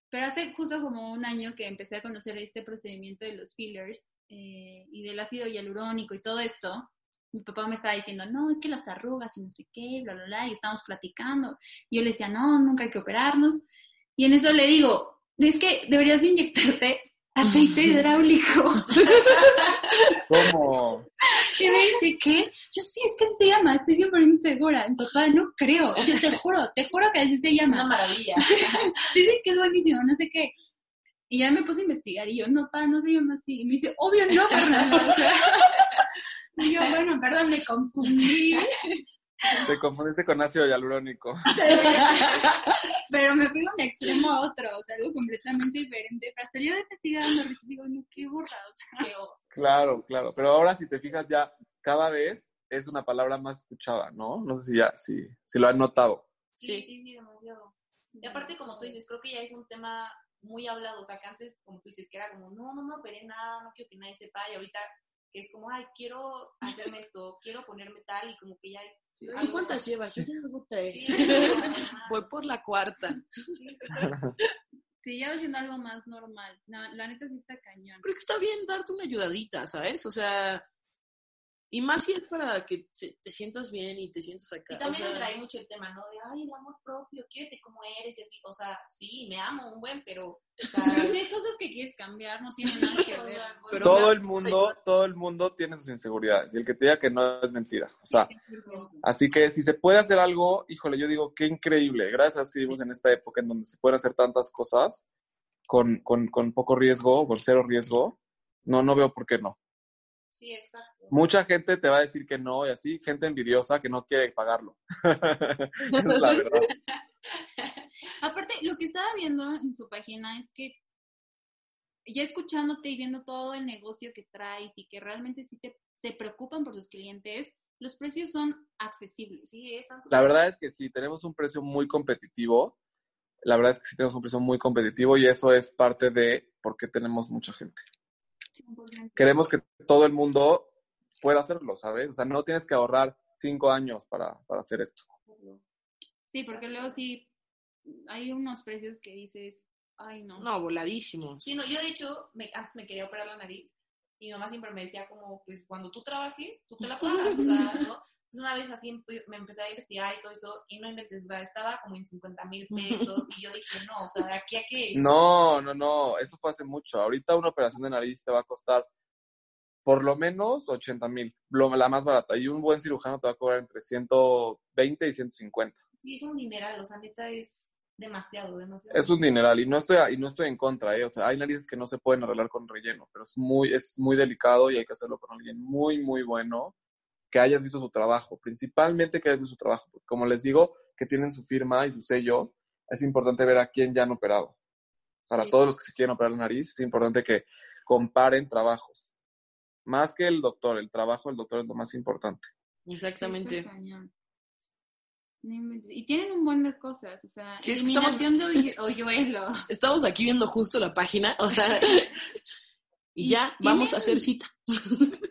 pero 0.09 0.27
hace 0.27 0.53
justo 0.53 0.81
como 0.81 1.13
un 1.13 1.25
año 1.25 1.55
que 1.55 1.67
empecé 1.67 1.97
a 1.97 2.03
conocer 2.03 2.37
este 2.39 2.63
procedimiento 2.63 3.25
de 3.25 3.35
los 3.35 3.55
fillers 3.55 4.07
eh, 4.29 4.87
y 4.91 5.03
del 5.03 5.21
ácido 5.21 5.47
hialurónico 5.47 6.15
y 6.15 6.23
todo 6.23 6.41
esto, 6.41 6.91
mi 7.33 7.41
papá 7.41 7.67
me 7.67 7.77
estaba 7.77 7.95
diciendo, 7.95 8.25
no, 8.27 8.51
es 8.51 8.59
que 8.59 8.69
las 8.69 8.87
arrugas 8.87 9.37
y 9.37 9.43
no 9.43 9.51
sé 9.51 9.67
qué, 9.73 10.03
bla, 10.05 10.15
bla, 10.15 10.25
bla, 10.27 10.49
y 10.49 10.53
estábamos 10.53 10.83
platicando. 10.85 11.59
Y 11.89 11.97
yo 11.97 12.03
le 12.03 12.11
decía, 12.11 12.29
no, 12.29 12.59
nunca 12.59 12.85
hay 12.85 12.91
que 12.91 12.99
operarnos. 12.99 13.61
Y 14.17 14.27
en 14.27 14.35
eso 14.35 14.53
le 14.53 14.67
digo, 14.67 15.21
es 15.39 15.59
que 15.59 15.87
deberías 15.89 16.21
de 16.21 16.29
inyectarte 16.29 17.01
aceite 17.35 17.83
hidráulico. 17.83 18.75
¿Cómo? 20.29 21.07
Y 21.61 21.69
me 21.69 21.79
dice, 21.79 22.19
¿qué? 22.19 22.53
Yo 22.73 22.83
sí, 22.83 23.01
es 23.07 23.15
que 23.19 23.27
se 23.39 23.47
llama, 23.51 23.77
estoy 23.77 23.95
siempre 23.95 24.23
insegura. 24.23 24.85
En 24.85 24.97
papá, 24.97 25.29
no 25.29 25.53
creo. 25.57 25.95
Yo 26.07 26.21
te 26.21 26.31
juro, 26.37 26.71
te 26.75 26.89
juro 26.89 27.11
que 27.13 27.21
así 27.21 27.39
se 27.39 27.55
llama. 27.55 27.77
Una 27.77 27.87
maravilla. 27.87 28.35
Dice 29.15 29.41
que 29.45 29.51
es 29.51 29.57
buenísimo, 29.57 30.03
no 30.03 30.15
sé 30.15 30.29
qué. 30.31 30.53
Y 31.29 31.39
ya 31.39 31.51
me 31.51 31.63
puse 31.63 31.81
a 31.81 31.85
investigar 31.85 32.29
y 32.29 32.37
yo, 32.37 32.47
no, 32.49 32.69
pa, 32.71 32.87
no 32.87 33.01
se 33.01 33.13
llama 33.13 33.35
así. 33.35 33.63
Y 33.63 33.65
me 33.65 33.75
dice, 33.75 33.95
obvio 33.97 34.27
no, 34.27 34.47
Fernando. 34.49 34.97
O 34.97 35.15
sea, 35.15 35.33
y 36.57 36.75
yo, 36.75 36.81
bueno, 36.91 37.19
perdón, 37.21 37.51
me 37.51 37.65
confundí. 37.65 38.57
Te 39.67 39.79
confundiste 39.79 40.25
con 40.25 40.41
ácido 40.41 40.67
hialurónico. 40.67 41.35
Pero 43.11 43.35
me 43.35 43.49
fui 43.49 43.61
de 43.61 43.67
un 43.75 43.81
extremo 43.81 44.31
a 44.31 44.41
otro, 44.41 44.79
o 44.79 44.83
sea, 44.85 44.97
algo 44.97 45.13
completamente 45.13 45.81
diferente. 45.81 46.33
Pero 46.35 46.47
hasta 46.47 46.59
yo 46.61 46.75
de 46.75 46.85
sigue 47.03 47.19
dando 47.19 47.43
risa 47.45 47.67
digo, 47.67 47.85
no, 47.89 48.05
qué 48.11 48.27
borrado, 48.27 48.73
qué 48.99 49.15
oso. 49.17 49.45
Claro, 49.49 50.05
claro. 50.07 50.33
Pero 50.35 50.51
ahora, 50.51 50.77
si 50.77 50.89
te 50.89 51.01
fijas, 51.01 51.29
ya 51.29 51.53
cada 51.81 52.09
vez 52.11 52.53
es 52.71 52.87
una 52.89 53.05
palabra 53.05 53.37
más 53.37 53.59
escuchada, 53.59 54.11
¿no? 54.13 54.43
No 54.45 54.57
sé 54.57 54.71
si 54.71 54.79
ya, 54.79 54.93
si, 54.97 55.27
si 55.45 55.59
lo 55.59 55.69
han 55.69 55.79
notado. 55.79 56.29
Sí, 56.55 56.81
sí, 56.81 57.03
sí, 57.05 57.15
demasiado. 57.15 57.75
Y 58.13 58.27
aparte, 58.27 58.57
como 58.57 58.79
tú 58.79 58.85
dices, 58.85 59.07
creo 59.07 59.21
que 59.21 59.33
ya 59.33 59.41
es 59.41 59.53
un 59.53 59.67
tema 59.67 60.11
muy 60.41 60.69
hablado. 60.69 61.01
O 61.01 61.05
sea, 61.05 61.19
que 61.19 61.27
antes, 61.27 61.59
como 61.65 61.81
tú 61.81 61.89
dices, 61.89 62.09
que 62.09 62.19
era 62.19 62.31
como, 62.31 62.51
no, 62.51 62.75
no 62.75 62.85
me 62.85 62.95
operé 62.95 63.25
nada, 63.25 63.63
no 63.65 63.73
quiero 63.75 63.89
que 63.91 63.97
nadie 63.97 64.17
sepa. 64.17 64.41
Y 64.51 64.55
ahorita 64.55 64.79
que 65.33 65.41
es 65.41 65.51
como, 65.51 65.71
ay, 65.71 65.85
quiero 65.95 66.53
hacerme 66.61 67.01
esto, 67.01 67.39
quiero 67.43 67.65
ponerme 67.65 68.03
tal, 68.07 68.31
y 68.31 68.37
como 68.39 68.59
que 68.61 68.73
ya 68.73 68.81
es. 68.81 69.03
¿Y 69.21 69.49
cuántas 69.49 69.85
llevas? 69.87 70.15
Yo 70.15 70.23
ya 70.23 70.35
llevo 70.35 70.67
tres. 70.69 71.07
Sí, 71.07 71.15
Voy 72.11 72.23
por 72.29 72.45
la 72.45 72.63
cuarta. 72.63 73.15
Sí, 75.03 75.19
ya 75.19 75.31
va 75.31 75.39
siendo 75.39 75.59
algo 75.59 75.79
más 75.79 76.07
normal. 76.07 76.61
No, 76.67 76.93
la 76.95 77.09
neta 77.09 77.27
sí 77.29 77.37
está 77.39 77.59
cañón. 77.61 78.01
Pero 78.03 78.15
que 78.15 78.21
está 78.21 78.39
bien 78.39 78.67
darte 78.67 78.93
una 78.93 79.05
ayudadita, 79.05 79.67
¿sabes? 79.67 80.07
O 80.07 80.11
sea, 80.11 80.65
y 81.75 81.81
más 81.81 82.05
si 82.05 82.13
es 82.13 82.27
para 82.27 82.67
que 82.67 82.87
se- 82.93 83.19
te 83.23 83.31
sientas 83.31 83.71
bien 83.73 83.99
y 83.99 84.13
te 84.13 84.21
sientas 84.21 84.53
acá. 84.53 84.75
Y 84.75 84.79
también 84.79 85.09
o 85.09 85.17
sea, 85.17 85.37
mucho 85.39 85.59
el 85.59 85.67
tema, 85.67 85.89
¿no? 85.89 86.03
De, 86.03 86.19
ay, 86.31 86.43
el 86.43 86.53
amor 86.53 86.77
propio, 86.85 87.25
quiérete 87.31 87.59
como 87.63 87.81
eres 88.03 88.19
y 88.19 88.23
así. 88.23 88.37
O 88.45 88.53
sea, 88.53 88.79
sí, 88.91 89.27
me 89.31 89.41
amo 89.41 89.73
un 89.73 89.81
buen, 89.81 90.03
pero. 90.05 90.29
O 90.29 90.41
sea, 90.57 90.83
hay 91.25 91.31
cosas 91.31 91.53
que 91.59 91.73
quieres 91.73 91.97
cambiar, 91.97 92.43
no 92.43 92.51
tiene 92.55 92.73
nada 92.79 93.03
que 93.03 93.17
ver. 93.23 93.41
Pero 93.71 93.85
todo 93.87 94.07
me- 94.09 94.13
el 94.13 94.21
mundo, 94.21 94.77
todo 94.85 95.05
el 95.07 95.15
mundo 95.15 95.55
tiene 95.55 95.79
sus 95.79 95.89
inseguridades 95.89 96.53
y 96.53 96.59
el 96.59 96.67
que 96.67 96.75
te 96.75 96.85
diga 96.85 97.01
que 97.01 97.09
no 97.09 97.41
es 97.43 97.51
mentira. 97.51 97.91
O 98.03 98.07
sea, 98.07 98.29
así 99.03 99.31
que 99.31 99.51
si 99.51 99.63
se 99.63 99.73
puede 99.73 99.99
hacer 99.99 100.19
algo, 100.19 100.67
híjole, 100.69 100.99
yo 100.99 101.09
digo, 101.09 101.33
qué 101.35 101.47
increíble. 101.47 102.11
Gracias 102.11 102.37
a 102.37 102.41
Dios 102.41 102.53
que 102.53 102.59
vivimos 102.61 102.83
en 102.83 102.91
esta 102.91 103.11
época 103.11 103.41
en 103.41 103.49
donde 103.49 103.65
se 103.67 103.79
pueden 103.79 103.97
hacer 103.97 104.13
tantas 104.13 104.53
cosas 104.53 105.09
con, 105.67 106.01
con, 106.03 106.27
con 106.29 106.53
poco 106.53 106.77
riesgo, 106.77 107.27
con 107.27 107.39
cero 107.39 107.65
riesgo. 107.67 108.21
No, 108.65 108.83
no 108.83 108.95
veo 108.95 109.11
por 109.13 109.25
qué 109.25 109.39
no. 109.39 109.59
Sí, 110.33 110.53
exacto. 110.55 111.07
Mucha 111.11 111.45
gente 111.45 111.77
te 111.77 111.89
va 111.89 111.99
a 111.99 112.03
decir 112.03 112.27
que 112.27 112.39
no 112.39 112.67
y 112.67 112.71
así, 112.71 113.01
gente 113.05 113.27
envidiosa 113.27 113.81
que 113.81 113.89
no 113.89 114.05
quiere 114.07 114.33
pagarlo. 114.33 114.77
Es 115.93 116.05
la 116.05 116.33
verdad. 116.35 116.61
Aparte, 118.23 118.55
lo 118.63 118.77
que 118.77 118.87
estaba 118.87 119.15
viendo 119.17 119.55
en 119.55 119.75
su 119.75 119.89
página 119.89 120.39
es 120.41 120.51
que 120.55 120.75
ya 122.07 122.23
escuchándote 122.23 122.89
y 122.89 122.97
viendo 122.97 123.25
todo 123.25 123.55
el 123.55 123.67
negocio 123.67 124.13
que 124.15 124.27
traes 124.33 124.73
y 124.77 124.89
que 124.89 125.01
realmente 125.01 125.45
sí 125.45 125.59
te, 125.59 125.79
se 125.99 126.13
preocupan 126.13 126.65
por 126.65 126.75
sus 126.75 126.89
clientes, 126.89 127.55
los 127.79 127.97
precios 127.97 128.31
son 128.31 128.67
accesibles. 128.79 129.49
Sí, 129.49 129.75
están 129.75 130.01
La 130.11 130.21
verdad 130.21 130.49
es 130.49 130.57
que 130.57 130.71
sí, 130.71 130.91
tenemos 130.91 131.25
un 131.25 131.35
precio 131.35 131.63
muy 131.63 131.87
competitivo. 131.87 132.79
La 133.43 133.57
verdad 133.57 133.73
es 133.73 133.81
que 133.81 133.87
sí 133.87 133.97
tenemos 133.97 134.15
un 134.15 134.23
precio 134.23 134.41
muy 134.41 134.59
competitivo 134.59 135.17
y 135.17 135.27
eso 135.27 135.53
es 135.53 135.73
parte 135.73 136.11
de 136.11 136.49
por 136.63 136.77
qué 136.77 136.87
tenemos 136.87 137.31
mucha 137.31 137.53
gente. 137.53 137.83
100%. 138.53 139.13
queremos 139.15 139.49
que 139.49 139.59
todo 139.87 140.07
el 140.07 140.13
mundo 140.13 140.69
pueda 141.21 141.41
hacerlo, 141.41 141.77
¿sabes? 141.77 142.11
O 142.11 142.15
sea, 142.15 142.25
no 142.25 142.43
tienes 142.43 142.67
que 142.67 142.75
ahorrar 142.75 143.17
cinco 143.37 143.71
años 143.71 144.05
para, 144.07 144.39
para 144.47 144.61
hacer 144.61 144.81
esto. 144.81 145.03
Sí, 146.27 146.45
porque 146.45 146.69
luego 146.69 146.91
sí 146.91 147.29
hay 148.09 148.33
unos 148.33 148.63
precios 148.63 148.99
que 149.01 149.13
dices, 149.13 149.61
ay 149.97 150.25
no. 150.25 150.41
No, 150.41 150.61
voladísimos. 150.61 151.43
Sí, 151.43 151.55
no, 151.55 151.65
yo 151.65 151.81
de 151.81 151.89
hecho, 151.89 152.31
me, 152.35 152.51
antes 152.55 152.77
me 152.77 152.87
quería 152.87 153.07
operar 153.07 153.27
la 153.27 153.37
nariz 153.37 153.75
mi 154.27 154.33
mamá 154.33 154.49
siempre 154.49 154.71
me 154.73 154.83
decía 154.83 155.07
como, 155.09 155.43
pues 155.45 155.65
cuando 155.67 155.91
tú 155.91 156.03
trabajes, 156.03 156.65
tú 156.69 156.77
te 156.77 156.89
la 156.89 156.99
pagas, 157.01 157.39
o 157.39 157.43
sea, 157.43 157.75
¿no? 157.75 158.03
Entonces 158.23 158.41
una 158.41 158.55
vez 158.57 158.71
así 158.71 158.91
empe- 158.91 159.25
me 159.27 159.37
empecé 159.37 159.63
a 159.63 159.71
investigar 159.71 160.15
y 160.17 160.21
todo 160.21 160.33
eso 160.33 160.65
y 160.69 160.79
no 160.81 160.89
inventes, 160.89 161.25
o 161.25 161.27
sea, 161.27 161.43
estaba 161.43 161.81
como 161.83 161.97
en 161.97 162.07
50 162.07 162.45
mil 162.47 162.67
pesos 162.69 163.27
y 163.37 163.43
yo 163.43 163.53
dije, 163.53 163.85
no, 163.87 164.05
o 164.05 164.09
sea, 164.09 164.27
de 164.27 164.35
aquí 164.35 164.57
a 164.57 164.63
que... 164.69 164.95
No, 164.97 165.61
no, 165.61 165.75
no, 165.75 166.19
eso 166.19 166.37
fue 166.39 166.51
hace 166.51 166.65
mucho. 166.65 167.01
Ahorita 167.01 167.37
una 167.37 167.49
operación 167.49 167.83
de 167.83 167.91
nariz 167.91 168.25
te 168.25 168.33
va 168.33 168.41
a 168.41 168.45
costar 168.45 168.87
por 169.85 170.05
lo 170.05 170.15
menos 170.17 170.69
80 170.69 171.09
mil, 171.09 171.35
la 171.51 171.89
más 171.89 172.05
barata. 172.05 172.37
Y 172.37 172.47
un 172.49 172.63
buen 172.63 172.81
cirujano 172.81 173.19
te 173.19 173.27
va 173.27 173.33
a 173.33 173.37
cobrar 173.37 173.59
entre 173.59 173.81
120 173.81 175.09
y 175.09 175.13
150. 175.13 175.81
Sí, 175.99 176.17
es 176.17 176.23
un 176.23 176.37
dineral, 176.37 176.81
o 176.81 176.85
sea, 176.85 176.99
neta 176.99 177.29
es 177.29 177.72
demasiado, 178.03 178.59
demasiado. 178.59 178.99
Es 178.99 179.09
un 179.09 179.21
dineral 179.21 179.59
y 179.61 179.67
no 179.67 179.79
estoy, 179.79 179.97
y 180.13 180.17
no 180.19 180.27
estoy 180.27 180.49
en 180.49 180.57
contra, 180.57 180.97
¿eh? 180.97 181.05
O 181.05 181.11
sea, 181.11 181.29
hay 181.29 181.37
narices 181.39 181.67
que 181.67 181.77
no 181.77 181.87
se 181.87 181.99
pueden 181.99 182.23
arreglar 182.25 182.49
con 182.49 182.69
relleno, 182.69 183.09
pero 183.13 183.23
es 183.25 183.33
muy, 183.37 183.73
es 183.73 183.95
muy 183.99 184.17
delicado 184.17 184.71
y 184.71 184.77
hay 184.79 184.85
que 184.85 184.93
hacerlo 184.93 185.19
con 185.19 185.37
alguien 185.37 185.63
muy, 185.63 186.01
muy 186.01 186.23
bueno, 186.23 186.77
que 187.31 187.39
hayas 187.41 187.63
visto 187.63 187.81
su 187.81 187.89
trabajo, 187.91 188.39
principalmente 188.39 189.21
que 189.21 189.31
hayas 189.31 189.41
visto 189.41 189.55
su 189.55 189.57
trabajo. 189.59 189.89
porque 189.91 190.05
como 190.07 190.27
les 190.27 190.43
digo, 190.43 190.75
que 190.97 191.07
tienen 191.07 191.33
su 191.33 191.43
firma 191.45 191.87
y 191.87 191.93
su 191.93 192.03
sello, 192.03 192.53
es 192.89 193.03
importante 193.03 193.45
ver 193.47 193.57
a 193.59 193.67
quién 193.69 193.95
ya 193.95 194.03
han 194.03 194.11
operado. 194.13 194.57
Para 195.29 195.45
Sí. 195.45 195.51
todos 195.51 195.67
los 195.67 195.77
que 195.79 195.85
se 195.85 195.93
quieren 195.95 196.13
operar 196.15 196.33
la 196.33 196.39
nariz, 196.39 196.71
es 196.71 196.81
importante 196.81 197.25
que 197.25 197.45
comparen 197.85 198.49
trabajos. 198.49 199.15
Más 199.87 200.13
que 200.15 200.27
el 200.29 200.41
doctor, 200.43 200.79
el 200.79 200.91
trabajo 200.91 201.29
del 201.31 201.37
doctor 201.37 201.61
es 201.61 201.67
lo 201.67 201.75
más 201.75 201.95
importante. 201.95 202.47
Exactamente. 202.87 203.65
Y 205.43 206.05
tienen 206.07 206.33
un 206.33 206.45
buen 206.45 206.63
de 206.63 206.79
cosas, 206.79 207.25
o 207.25 207.29
sea, 207.29 207.59
Sí, 207.61 207.73
es 207.73 207.83
que 207.83 207.89
estamos- 207.89 208.19
de 208.19 208.27
hoyu- 208.29 208.79
hoyuelos. 208.79 209.57
Estamos 209.71 210.05
aquí 210.05 210.25
viendo 210.25 210.47
justo 210.47 210.79
la 210.79 210.95
página, 210.95 211.35
o 211.39 211.49
sea, 211.49 211.67
y 213.15 213.25
Y 213.27 213.29
ya 213.31 213.55
vamos 213.61 213.93
a 213.93 213.97
hacer 213.99 214.19
cita. 214.21 214.47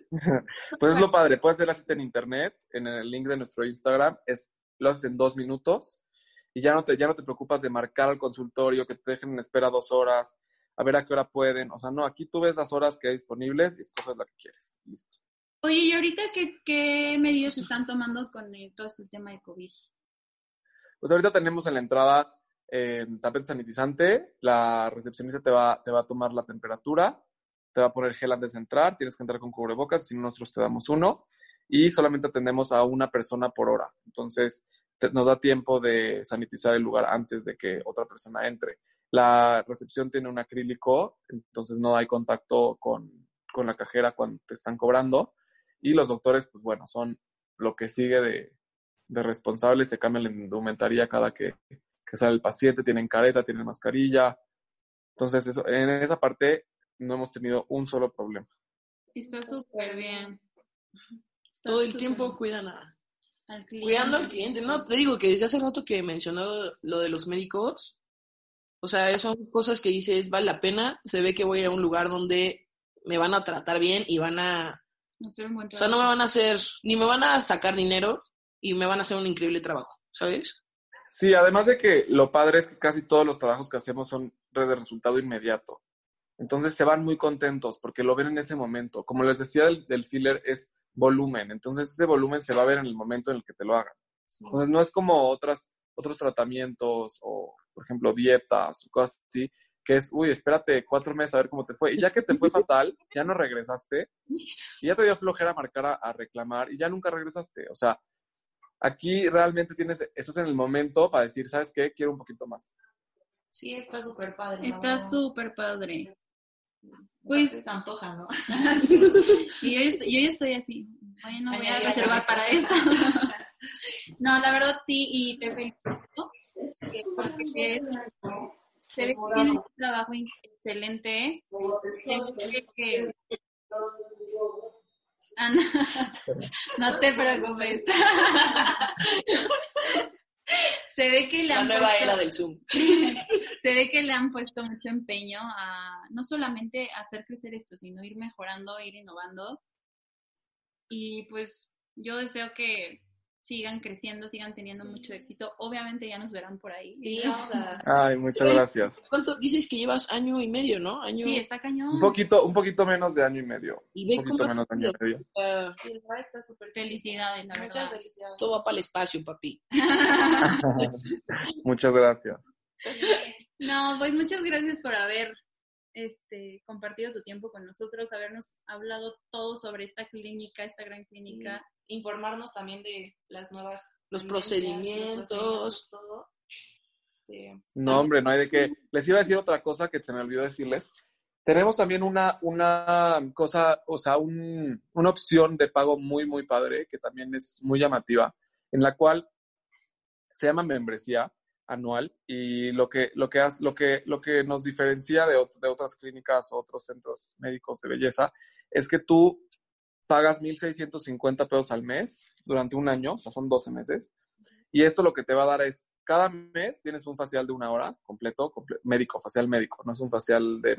Pues 0.79 0.95
es 0.95 0.99
lo 0.99 1.09
padre, 1.09 1.37
puedes 1.37 1.55
hacer 1.55 1.67
la 1.67 1.73
cita 1.73 1.93
en 1.93 2.01
internet, 2.01 2.53
en 2.73 2.85
el 2.85 3.09
link 3.09 3.27
de 3.27 3.37
nuestro 3.37 3.65
Instagram, 3.65 4.17
es, 4.25 4.49
lo 4.77 4.89
haces 4.89 5.05
en 5.05 5.15
dos 5.15 5.37
minutos 5.37 6.01
y 6.53 6.61
ya 6.61 6.73
no, 6.73 6.83
te, 6.83 6.97
ya 6.97 7.07
no 7.07 7.15
te 7.15 7.23
preocupas 7.23 7.61
de 7.61 7.69
marcar 7.69 8.09
al 8.09 8.17
consultorio, 8.19 8.85
que 8.85 8.95
te 8.95 9.11
dejen 9.11 9.31
en 9.31 9.39
espera 9.39 9.69
dos 9.69 9.89
horas, 9.93 10.35
a 10.75 10.83
ver 10.83 10.97
a 10.97 11.05
qué 11.05 11.13
hora 11.13 11.29
pueden. 11.29 11.71
O 11.71 11.79
sea, 11.79 11.91
no, 11.91 12.05
aquí 12.05 12.25
tú 12.25 12.41
ves 12.41 12.57
las 12.57 12.73
horas 12.73 12.99
que 12.99 13.07
hay 13.07 13.13
disponibles 13.13 13.77
y 13.77 13.83
escoges 13.83 14.17
la 14.17 14.25
que 14.25 14.33
quieres. 14.37 14.75
Listo. 14.83 15.17
Oye, 15.63 15.75
¿y 15.77 15.91
ahorita 15.93 16.23
qué, 16.33 16.55
qué 16.65 17.17
medidas 17.19 17.57
están 17.57 17.85
tomando 17.85 18.29
con 18.31 18.53
el- 18.53 18.73
todo 18.75 18.87
este 18.87 19.05
tema 19.05 19.31
de 19.31 19.41
COVID? 19.41 19.71
Pues 21.01 21.11
ahorita 21.11 21.33
tenemos 21.33 21.65
en 21.65 21.73
la 21.73 21.79
entrada 21.79 22.37
eh, 22.71 23.07
tapete 23.19 23.47
sanitizante, 23.47 24.35
la 24.41 24.91
recepcionista 24.91 25.41
te 25.41 25.49
va, 25.49 25.81
te 25.83 25.89
va 25.89 26.01
a 26.01 26.05
tomar 26.05 26.31
la 26.31 26.43
temperatura, 26.43 27.19
te 27.73 27.81
va 27.81 27.87
a 27.87 27.93
poner 27.93 28.13
gel 28.13 28.31
antes 28.31 28.53
de 28.53 28.59
entrar, 28.59 28.97
tienes 28.97 29.17
que 29.17 29.23
entrar 29.23 29.39
con 29.39 29.49
cubrebocas, 29.49 30.05
si 30.05 30.15
no 30.15 30.21
nosotros 30.21 30.51
te 30.51 30.61
damos 30.61 30.87
uno, 30.89 31.25
y 31.67 31.89
solamente 31.89 32.27
atendemos 32.27 32.71
a 32.71 32.83
una 32.83 33.09
persona 33.09 33.49
por 33.49 33.67
hora. 33.67 33.91
Entonces, 34.05 34.63
nos 35.11 35.25
da 35.25 35.39
tiempo 35.39 35.79
de 35.79 36.23
sanitizar 36.23 36.75
el 36.75 36.83
lugar 36.83 37.05
antes 37.05 37.45
de 37.45 37.57
que 37.57 37.81
otra 37.83 38.05
persona 38.05 38.47
entre. 38.47 38.77
La 39.09 39.65
recepción 39.67 40.11
tiene 40.11 40.29
un 40.29 40.37
acrílico, 40.37 41.17
entonces 41.29 41.79
no 41.79 41.95
hay 41.95 42.05
contacto 42.05 42.77
con, 42.79 43.27
con 43.51 43.65
la 43.65 43.75
cajera 43.75 44.11
cuando 44.11 44.39
te 44.45 44.53
están 44.53 44.77
cobrando. 44.77 45.33
Y 45.81 45.95
los 45.95 46.09
doctores, 46.09 46.47
pues 46.47 46.63
bueno, 46.63 46.85
son 46.85 47.19
lo 47.57 47.75
que 47.75 47.89
sigue 47.89 48.21
de, 48.21 48.53
de 49.11 49.23
responsables, 49.23 49.89
se 49.89 49.99
cambia 49.99 50.21
la 50.21 50.29
indumentaria 50.31 51.07
cada 51.07 51.33
que, 51.33 51.55
que 51.69 52.17
sale 52.17 52.33
el 52.33 52.41
paciente, 52.41 52.81
tienen 52.81 53.09
careta, 53.09 53.43
tienen 53.43 53.65
mascarilla. 53.65 54.39
Entonces, 55.15 55.45
eso, 55.47 55.67
en 55.67 55.89
esa 55.89 56.17
parte 56.17 56.67
no 56.99 57.15
hemos 57.15 57.31
tenido 57.31 57.65
un 57.67 57.85
solo 57.85 58.11
problema. 58.11 58.47
Está 59.13 59.41
súper 59.41 59.97
bien. 59.97 60.39
Está 61.51 61.71
Todo 61.71 61.81
el 61.81 61.97
tiempo 61.97 62.23
bien. 62.27 62.37
cuidan 62.37 62.67
a, 62.69 62.97
Al 63.49 63.65
cliente. 63.65 63.85
cuidando 63.85 64.17
al 64.17 64.27
cliente. 64.29 64.61
No, 64.61 64.85
te 64.85 64.95
digo 64.95 65.17
que 65.17 65.27
desde 65.27 65.45
hace 65.45 65.59
rato 65.59 65.83
que 65.83 66.01
mencionó 66.01 66.45
lo, 66.45 66.73
lo 66.81 66.99
de 66.99 67.09
los 67.09 67.27
médicos, 67.27 67.99
o 68.79 68.87
sea, 68.87 69.19
son 69.19 69.35
cosas 69.51 69.81
que 69.81 69.89
dices, 69.89 70.29
vale 70.29 70.45
la 70.45 70.61
pena, 70.61 71.01
se 71.03 71.19
ve 71.19 71.33
que 71.35 71.43
voy 71.43 71.57
a 71.57 71.61
ir 71.61 71.67
a 71.67 71.71
un 71.71 71.81
lugar 71.81 72.07
donde 72.07 72.69
me 73.03 73.17
van 73.17 73.33
a 73.33 73.43
tratar 73.43 73.77
bien 73.77 74.05
y 74.07 74.19
van 74.19 74.39
a, 74.39 74.81
Hacer 75.27 75.47
un 75.47 75.55
buen 75.55 75.67
o 75.67 75.77
sea, 75.77 75.87
no 75.89 75.99
me 75.99 76.05
van 76.05 76.21
a 76.21 76.23
hacer, 76.23 76.59
ni 76.81 76.95
me 76.95 77.05
van 77.05 77.23
a 77.23 77.41
sacar 77.41 77.75
dinero 77.75 78.23
y 78.61 78.73
me 78.75 78.85
van 78.85 78.99
a 78.99 79.01
hacer 79.01 79.17
un 79.17 79.27
increíble 79.27 79.59
trabajo, 79.59 79.99
¿sabes? 80.11 80.63
Sí, 81.09 81.33
además 81.33 81.65
de 81.65 81.77
que 81.77 82.05
lo 82.07 82.31
padre 82.31 82.59
es 82.59 82.67
que 82.67 82.79
casi 82.79 83.01
todos 83.01 83.25
los 83.25 83.37
trabajos 83.37 83.69
que 83.69 83.77
hacemos 83.77 84.07
son 84.07 84.33
de 84.51 84.75
resultado 84.75 85.19
inmediato. 85.19 85.81
Entonces 86.37 86.73
se 86.73 86.85
van 86.85 87.03
muy 87.03 87.17
contentos 87.17 87.79
porque 87.79 88.03
lo 88.03 88.15
ven 88.15 88.27
en 88.27 88.37
ese 88.37 88.55
momento. 88.55 89.03
Como 89.03 89.23
les 89.23 89.37
decía 89.37 89.65
del, 89.65 89.85
del 89.87 90.05
filler, 90.05 90.41
es 90.45 90.71
volumen. 90.93 91.51
Entonces 91.51 91.91
ese 91.91 92.05
volumen 92.05 92.41
se 92.41 92.53
va 92.53 92.61
a 92.61 92.65
ver 92.65 92.77
en 92.77 92.85
el 92.85 92.95
momento 92.95 93.31
en 93.31 93.37
el 93.37 93.43
que 93.43 93.53
te 93.53 93.65
lo 93.65 93.75
hagan. 93.75 93.93
Entonces 94.39 94.69
no 94.69 94.79
es 94.79 94.89
como 94.91 95.29
otras, 95.29 95.69
otros 95.95 96.17
tratamientos 96.17 97.19
o, 97.21 97.55
por 97.73 97.83
ejemplo, 97.83 98.13
dietas 98.13 98.85
o 98.85 98.89
cosas 98.89 99.21
así, 99.27 99.51
que 99.83 99.97
es, 99.97 100.09
uy, 100.13 100.31
espérate 100.31 100.85
cuatro 100.85 101.13
meses 101.13 101.33
a 101.33 101.37
ver 101.37 101.49
cómo 101.49 101.65
te 101.65 101.73
fue. 101.73 101.93
Y 101.93 101.99
ya 101.99 102.11
que 102.11 102.21
te 102.21 102.35
fue 102.35 102.49
fatal, 102.49 102.97
ya 103.13 103.23
no 103.23 103.33
regresaste 103.33 104.09
y 104.25 104.45
ya 104.81 104.95
te 104.95 105.03
dio 105.03 105.17
flojera 105.17 105.53
marcar 105.53 105.85
a, 105.85 105.93
a 105.95 106.13
reclamar 106.13 106.71
y 106.71 106.77
ya 106.77 106.87
nunca 106.87 107.09
regresaste. 107.09 107.67
O 107.69 107.75
sea, 107.75 107.99
aquí 108.81 109.29
realmente 109.29 109.73
tienes, 109.75 110.01
estás 110.15 110.35
en 110.37 110.47
el 110.47 110.55
momento 110.55 111.09
para 111.09 111.23
decir, 111.25 111.49
¿sabes 111.49 111.71
qué? 111.73 111.93
Quiero 111.93 112.11
un 112.11 112.17
poquito 112.17 112.45
más. 112.45 112.75
Sí, 113.49 113.75
está 113.75 114.01
súper 114.01 114.35
padre. 114.35 114.67
Está 114.67 114.99
súper 115.09 115.53
padre. 115.55 116.17
Pues 117.23 117.51
se 117.63 117.69
antoja, 117.69 118.15
¿no? 118.15 118.27
Y 119.61 119.75
yo, 119.75 119.81
ya 119.81 119.89
estoy- 119.89 120.11
yo 120.13 120.19
ya 120.21 120.29
estoy 120.29 120.53
así. 120.55 120.87
Oye, 121.25 121.41
no 121.41 121.51
voy 121.55 121.67
a 121.67 121.79
reservar 121.79 122.25
para 122.25 122.45
esto. 122.47 122.73
No, 124.19 124.39
la 124.39 124.51
verdad 124.51 124.77
sí, 124.87 125.07
y 125.11 125.37
te 125.39 125.53
felicito. 125.53 126.31
eh, 126.91 127.03
Porque 127.15 127.75
es- 127.75 127.83
se 128.93 129.05
ve 129.05 129.13
que 129.15 129.33
tienes 129.35 129.53
un 129.53 129.63
trabajo 129.77 130.11
excelente. 130.13 131.43
Se 132.03 132.47
ve 132.47 132.65
que. 132.75 133.07
Ana, 135.45 135.61
no 136.77 136.99
te 136.99 137.13
preocupes. 137.13 137.83
Se 140.93 141.09
ve 141.09 141.29
que 141.29 141.43
le 141.43 141.47
La 141.49 141.59
han 141.61 141.67
nueva 141.67 141.87
puesto- 141.87 142.03
era 142.03 142.15
del 142.17 142.31
Zoom. 142.31 142.59
se 143.61 143.73
ve 143.73 143.89
que 143.89 144.03
le 144.03 144.11
han 144.11 144.31
puesto 144.31 144.63
mucho 144.65 144.89
empeño 144.89 145.39
a 145.41 146.01
no 146.09 146.23
solamente 146.23 146.89
hacer 146.97 147.23
crecer 147.25 147.53
esto, 147.55 147.77
sino 147.77 148.03
ir 148.03 148.17
mejorando, 148.17 148.77
ir 148.81 148.95
innovando. 148.95 149.61
Y 150.89 151.23
pues 151.29 151.71
yo 151.95 152.17
deseo 152.17 152.51
que 152.53 153.01
sigan 153.43 153.79
creciendo, 153.79 154.29
sigan 154.29 154.53
teniendo 154.53 154.85
mucho 154.85 155.13
éxito. 155.13 155.51
Obviamente 155.57 156.07
ya 156.07 156.17
nos 156.19 156.31
verán 156.31 156.57
por 156.59 156.71
ahí. 156.71 156.95
Sí, 156.95 157.21
vamos 157.25 157.49
a... 157.53 157.81
Ay, 158.07 158.17
muchas 158.17 158.47
Sí. 158.47 158.53
gracias. 158.53 158.93
¿Cuánto 159.09 159.35
dices 159.37 159.67
que 159.67 159.77
llevas 159.77 160.11
año 160.11 160.39
y 160.41 160.47
medio, 160.47 160.79
no? 160.79 161.01
Año 161.01 161.25
Sí, 161.25 161.37
está 161.37 161.59
cañón. 161.59 161.95
Un 161.95 161.99
poquito, 161.99 162.45
un 162.45 162.53
poquito 162.53 162.85
menos 162.85 163.13
de 163.15 163.23
año 163.25 163.39
y 163.41 163.45
medio. 163.45 163.83
y 163.93 164.03
Un 164.03 164.09
ve 164.09 164.15
poquito 164.17 164.37
cómo 164.37 164.49
menos 164.49 164.67
de 164.67 164.75
año 164.75 164.89
y 164.89 165.03
medio. 165.03 165.25
sea, 165.35 165.73
Sí, 165.73 165.89
la 165.93 165.99
verdad 166.09 166.25
está 166.27 166.41
súper 166.41 166.71
Felicidades, 166.71 167.45
la 167.45 167.53
Muchas 167.61 167.75
verdad. 167.83 167.91
felicidades. 167.97 168.33
esto 168.33 168.51
va 168.51 168.63
para 168.63 168.73
el 168.73 168.79
espacio, 168.79 169.23
papi. 169.25 169.61
Muchas 171.63 171.93
gracias. 171.93 172.37
No, 173.59 173.95
pues 173.99 174.13
muchas 174.13 174.41
gracias 174.43 174.79
por 174.81 174.93
haber 174.95 175.33
este, 175.93 176.63
compartido 176.65 177.11
tu 177.11 177.21
tiempo 177.21 177.51
con 177.51 177.65
nosotros, 177.65 178.11
habernos 178.13 178.59
hablado 178.67 179.15
todo 179.31 179.57
sobre 179.57 179.83
esta 179.85 180.05
clínica, 180.07 180.63
esta 180.63 180.83
gran 180.83 181.03
clínica. 181.05 181.65
Informarnos 181.87 182.53
también 182.53 182.83
de 182.83 183.15
las 183.27 183.51
nuevas... 183.51 183.95
Los 184.09 184.23
procedimientos. 184.23 185.27
procedimientos, 185.29 185.89
todo. 185.89 186.27
Este, 187.09 187.61
No, 187.75 187.99
hombre, 187.99 188.21
no 188.21 188.29
hay 188.29 188.39
de 188.39 188.49
qué. 188.49 188.71
Les 188.91 189.07
iba 189.07 189.17
a 189.17 189.21
decir 189.21 189.35
otra 189.37 189.61
cosa 189.61 189.89
que 189.89 189.99
se 190.01 190.13
me 190.13 190.21
olvidó 190.21 190.41
decirles. 190.43 190.89
Tenemos 191.43 191.75
también 191.75 192.03
una, 192.03 192.37
una 192.41 193.19
cosa, 193.33 193.81
o 193.87 193.97
sea, 193.97 194.17
un- 194.17 194.81
una 194.93 195.09
opción 195.09 195.57
de 195.57 195.67
pago 195.69 195.97
muy, 195.97 196.25
muy 196.25 196.45
padre, 196.45 196.87
que 196.89 196.97
también 196.97 197.33
es 197.35 197.61
muy 197.63 197.79
llamativa, 197.79 198.33
en 198.71 198.81
la 198.81 198.95
cual 198.95 199.27
se 200.33 200.45
llama 200.47 200.63
membresía 200.63 201.31
anual 201.71 202.13
y 202.27 202.71
lo 202.71 202.89
que, 202.89 203.11
lo 203.15 203.29
que, 203.29 203.39
hace- 203.39 203.63
lo 203.63 203.73
que, 203.73 204.03
lo 204.05 204.19
que 204.21 204.43
nos 204.43 204.63
diferencia 204.63 205.25
de, 205.25 205.35
de 205.61 205.67
otras 205.67 205.95
clínicas 205.95 206.51
o 206.51 206.57
otros 206.57 206.85
centros 206.85 207.31
médicos 207.37 207.81
de 207.81 207.89
belleza 207.89 208.31
es 208.69 208.87
que 208.87 208.99
tú 208.99 209.41
pagas 210.07 210.41
1.650 210.41 211.47
pesos 211.47 211.71
al 211.71 211.83
mes 211.83 212.27
durante 212.45 212.75
un 212.75 212.89
año, 212.89 213.13
o 213.13 213.17
sea, 213.19 213.31
son 213.31 213.47
12 213.47 213.71
meses, 213.71 214.11
y 214.71 214.83
esto 214.83 215.03
lo 215.03 215.13
que 215.13 215.23
te 215.23 215.33
va 215.33 215.43
a 215.43 215.47
dar 215.47 215.61
es, 215.61 215.87
cada 216.03 216.29
mes 216.29 216.81
tienes 216.81 217.07
un 217.07 217.15
facial 217.15 217.45
de 217.47 217.53
una 217.53 217.71
hora 217.71 217.97
completo, 218.03 218.51
comple- 218.51 218.79
médico, 218.83 219.21
facial 219.21 219.47
médico, 219.47 219.81
no 219.85 219.93
es 219.93 219.99
un 219.99 220.09
facial 220.09 220.61
de, 220.61 220.73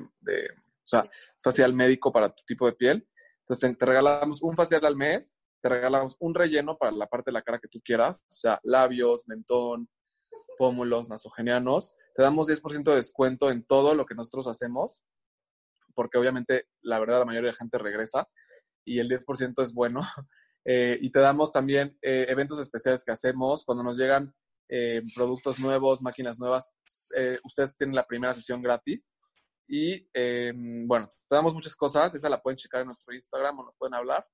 O 0.84 0.86
sea, 0.88 1.08
facial 1.42 1.72
médico 1.72 2.12
para 2.12 2.28
tu 2.34 2.42
tipo 2.44 2.66
de 2.66 2.72
piel. 2.72 3.08
Entonces 3.40 3.70
te, 3.70 3.76
te 3.76 3.86
regalamos 3.86 4.42
un 4.42 4.56
facial 4.56 4.84
al 4.84 4.96
mes, 4.96 5.36
te 5.60 5.68
regalamos 5.68 6.16
un 6.18 6.34
relleno 6.34 6.76
para 6.76 6.90
la 6.92 7.06
parte 7.06 7.30
de 7.30 7.34
la 7.34 7.42
cara 7.42 7.58
que 7.60 7.68
tú 7.68 7.80
quieras, 7.84 8.18
o 8.26 8.30
sea, 8.30 8.58
labios, 8.64 9.22
mentón, 9.28 9.88
pómulos, 10.58 11.08
nasogenianos. 11.08 11.94
Te 12.14 12.22
damos 12.22 12.48
10% 12.48 12.84
de 12.90 12.96
descuento 12.96 13.50
en 13.50 13.64
todo 13.64 13.94
lo 13.94 14.06
que 14.06 14.14
nosotros 14.14 14.46
hacemos, 14.46 15.02
porque 15.94 16.18
obviamente 16.18 16.66
la 16.82 16.98
verdad 16.98 17.20
la 17.20 17.24
mayoría 17.24 17.48
de 17.48 17.52
la 17.52 17.58
gente 17.58 17.78
regresa 17.78 18.28
y 18.84 18.98
el 18.98 19.08
10% 19.08 19.62
es 19.62 19.72
bueno. 19.72 20.00
Eh, 20.64 20.96
y 21.00 21.10
te 21.10 21.18
damos 21.18 21.50
también 21.50 21.98
eh, 22.02 22.26
eventos 22.28 22.60
especiales 22.60 23.02
que 23.04 23.10
hacemos. 23.10 23.64
Cuando 23.64 23.82
nos 23.82 23.98
llegan 23.98 24.32
eh, 24.68 25.02
productos 25.14 25.58
nuevos, 25.58 26.00
máquinas 26.00 26.38
nuevas, 26.38 26.72
eh, 27.16 27.38
ustedes 27.44 27.76
tienen 27.76 27.94
la 27.94 28.06
primera 28.06 28.32
sesión 28.32 28.62
gratis. 28.62 29.12
Y 29.68 30.08
eh, 30.14 30.52
bueno, 30.86 31.10
te 31.28 31.36
damos 31.36 31.52
muchas 31.52 31.76
cosas. 31.76 32.14
Esa 32.14 32.28
la 32.28 32.40
pueden 32.40 32.56
checar 32.56 32.80
en 32.80 32.86
nuestro 32.86 33.12
Instagram 33.12 33.58
o 33.58 33.64
nos 33.64 33.76
pueden 33.76 33.94
hablar. 33.94 34.26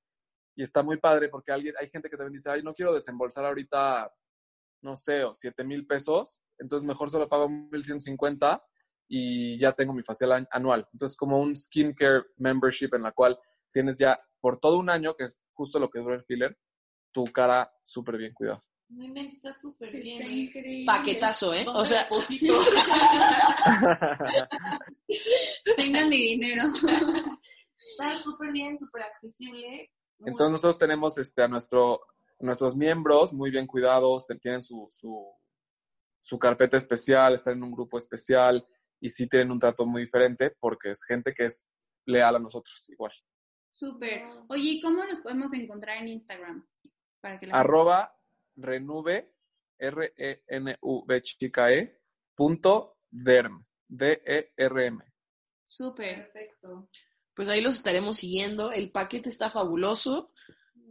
Y 0.55 0.63
está 0.63 0.83
muy 0.83 0.97
padre 0.99 1.29
porque 1.29 1.51
alguien, 1.51 1.75
hay 1.81 1.89
gente 1.91 2.09
que 2.09 2.17
también 2.17 2.35
dice, 2.35 2.51
ay, 2.51 2.63
no 2.63 2.75
quiero 2.75 2.95
desembolsar 2.95 3.45
ahorita, 3.45 4.13
no 4.83 4.97
sé, 4.97 5.25
o 5.25 5.35
7 5.35 5.65
mil 5.65 5.87
pesos. 5.87 6.41
Entonces 6.59 6.87
mejor 6.87 7.11
solo 7.11 7.29
pago 7.29 7.49
1150 7.49 8.63
y 9.09 9.59
ya 9.59 9.73
tengo 9.73 9.93
mi 9.93 10.03
facial 10.03 10.33
an- 10.33 10.49
anual. 10.51 10.87
Entonces, 10.93 11.17
como 11.17 11.39
un 11.41 11.57
skincare 11.57 12.25
membership 12.37 12.91
en 12.95 13.03
la 13.03 13.13
cual 13.13 13.39
tienes 13.73 13.99
ya 13.99 14.19
por 14.41 14.59
todo 14.61 14.79
un 14.79 14.91
año, 14.91 15.15
que 15.17 15.25
es 15.25 15.41
justo 15.55 15.79
lo 15.79 15.89
que 15.91 16.01
dura 16.01 16.17
el 16.17 16.25
filler, 16.25 16.57
tu 17.13 17.25
cara 17.25 17.71
súper 17.83 18.19
bien 18.19 18.33
cuidada. 18.35 18.63
Está 19.17 19.53
súper 19.53 19.91
bien. 19.93 20.21
Está 20.23 20.33
¿eh? 20.33 20.37
increíble. 20.37 20.85
Paquetazo, 20.87 21.53
¿eh? 21.55 21.65
¿Dónde 21.65 21.81
O 21.81 21.85
sea? 21.85 22.09
Tengan 25.77 26.09
mi 26.09 26.17
dinero. 26.17 26.63
está 26.73 28.17
súper 28.23 28.53
bien, 28.53 28.79
súper 28.79 29.03
accesible. 29.03 29.91
Entonces 30.21 30.53
nosotros 30.53 30.79
tenemos 30.79 31.19
este, 31.19 31.43
a 31.43 31.49
nuestro, 31.49 32.01
nuestros 32.41 32.77
miembros 32.77 33.33
muy 33.33 33.51
bien 33.51 33.67
cuidados, 33.67 34.27
tienen 34.41 34.63
su, 34.63 34.89
su, 34.91 35.27
su 36.21 36.39
carpeta 36.39 36.77
especial, 36.77 37.35
están 37.35 37.55
en 37.55 37.65
un 37.65 37.73
grupo 37.73 37.99
especial 37.99 38.67
y 39.01 39.11
sí 39.11 39.29
tienen 39.29 39.51
un 39.51 39.59
trato 39.59 39.87
muy 39.87 40.03
diferente 40.03 40.57
porque 40.59 40.91
es 40.91 41.05
gente 41.05 41.35
que 41.35 41.47
es 41.47 41.67
leal 42.07 42.37
a 42.37 42.39
nosotros 42.39 42.85
igual. 42.89 43.13
Súper. 43.71 44.25
Oye, 44.49 44.71
¿y 44.71 44.81
cómo 44.81 45.05
los 45.05 45.21
podemos 45.21 45.53
encontrar 45.53 45.99
en 45.99 46.09
Instagram? 46.09 46.67
Para 47.21 47.39
que 47.39 47.47
la 47.47 47.61
Arroba 47.61 48.15
renube, 48.57 49.35
R-E-N-U-V 49.79 51.23
chica 51.23 51.73
E, 51.73 52.01
punto 52.35 52.99
derm, 53.11 53.65
D-E-R-M. 53.87 55.05
Súper. 55.65 56.31
Perfecto. 56.33 56.89
pues 57.35 57.49
ahí 57.49 57.61
los 57.61 57.77
estaremos 57.77 58.17
siguiendo. 58.17 58.73
El 58.73 58.91
paquete 58.91 59.29
está 59.29 59.51
fabuloso. 59.51 60.33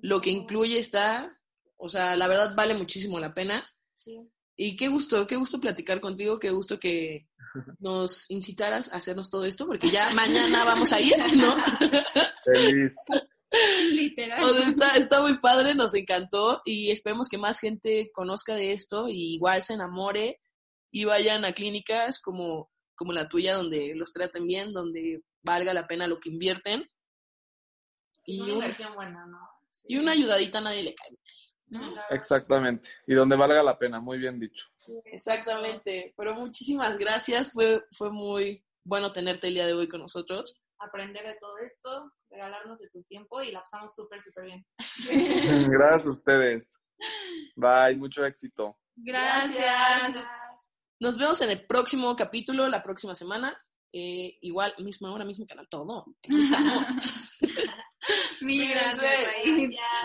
Lo 0.01 0.21
que 0.21 0.29
incluye 0.29 0.77
está, 0.77 1.36
o 1.77 1.89
sea, 1.89 2.15
la 2.15 2.27
verdad 2.27 2.53
vale 2.55 2.73
muchísimo 2.73 3.19
la 3.19 3.33
pena. 3.33 3.67
Sí. 3.95 4.19
Y 4.55 4.75
qué 4.75 4.87
gusto, 4.87 5.27
qué 5.27 5.35
gusto 5.35 5.59
platicar 5.59 6.01
contigo, 6.01 6.39
qué 6.39 6.49
gusto 6.51 6.79
que 6.79 7.27
nos 7.79 8.29
incitaras 8.31 8.91
a 8.91 8.97
hacernos 8.97 9.29
todo 9.29 9.45
esto, 9.45 9.65
porque 9.67 9.89
ya 9.89 10.09
mañana 10.13 10.63
vamos 10.65 10.91
a 10.93 10.99
ir, 10.99 11.15
¿no? 11.35 11.55
Feliz. 12.43 12.93
Literal. 13.93 14.43
O 14.43 14.53
sea, 14.53 14.67
está, 14.69 14.87
está 14.97 15.21
muy 15.21 15.37
padre, 15.39 15.73
nos 15.73 15.93
encantó 15.93 16.61
y 16.65 16.91
esperemos 16.91 17.29
que 17.29 17.37
más 17.37 17.59
gente 17.59 18.09
conozca 18.13 18.55
de 18.55 18.73
esto 18.73 19.07
y 19.09 19.35
igual 19.35 19.63
se 19.63 19.73
enamore 19.73 20.41
y 20.91 21.05
vayan 21.05 21.45
a 21.45 21.53
clínicas 21.53 22.19
como, 22.19 22.69
como 22.95 23.13
la 23.13 23.29
tuya, 23.29 23.55
donde 23.55 23.93
los 23.95 24.11
traten 24.11 24.47
bien, 24.47 24.73
donde 24.73 25.21
valga 25.43 25.73
la 25.73 25.87
pena 25.87 26.07
lo 26.07 26.19
que 26.19 26.29
invierten. 26.29 26.81
Es 28.25 28.35
Y, 28.35 28.41
una 28.41 28.45
un- 28.45 28.53
inversión 28.55 28.95
buena, 28.95 29.25
¿no? 29.27 29.37
Sí. 29.71 29.93
y 29.93 29.97
una 29.97 30.11
ayudadita 30.13 30.57
a 30.57 30.61
nadie 30.61 30.83
le 30.83 30.95
cae. 30.95 31.17
Exactamente. 32.09 32.89
Y 33.05 33.13
donde 33.13 33.35
valga 33.35 33.63
la 33.63 33.77
pena, 33.77 33.99
muy 33.99 34.17
bien 34.17 34.39
dicho. 34.39 34.67
Exactamente, 35.05 36.13
pero 36.17 36.33
muchísimas 36.35 36.97
gracias, 36.97 37.51
fue, 37.51 37.85
fue 37.91 38.09
muy 38.09 38.63
bueno 38.83 39.11
tenerte 39.11 39.47
el 39.47 39.55
día 39.55 39.67
de 39.67 39.73
hoy 39.73 39.87
con 39.87 40.01
nosotros. 40.01 40.55
Aprender 40.79 41.25
de 41.25 41.35
todo 41.39 41.57
esto, 41.57 42.13
regalarnos 42.29 42.79
de 42.79 42.89
tu 42.89 43.03
tiempo 43.03 43.41
y 43.41 43.51
la 43.51 43.61
pasamos 43.61 43.93
súper, 43.93 44.21
súper 44.21 44.45
bien. 44.45 44.65
Gracias 45.69 46.05
a 46.05 46.11
ustedes. 46.11 46.73
Bye, 47.55 47.97
mucho 47.97 48.25
éxito. 48.25 48.77
Gracias. 48.95 50.27
Nos 50.99 51.17
vemos 51.17 51.41
en 51.41 51.51
el 51.51 51.65
próximo 51.65 52.15
capítulo, 52.15 52.67
la 52.67 52.81
próxima 52.81 53.13
semana. 53.15 53.55
Eh, 53.93 54.37
igual, 54.41 54.73
misma 54.79 55.13
hora, 55.13 55.25
mismo 55.25 55.45
canal, 55.45 55.67
todo. 55.69 56.05
Aquí 56.23 56.39
estamos. 56.39 56.83
Gracias. 58.41 59.01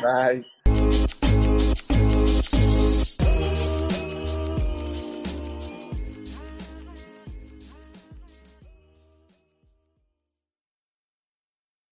Bye. 0.02 1.21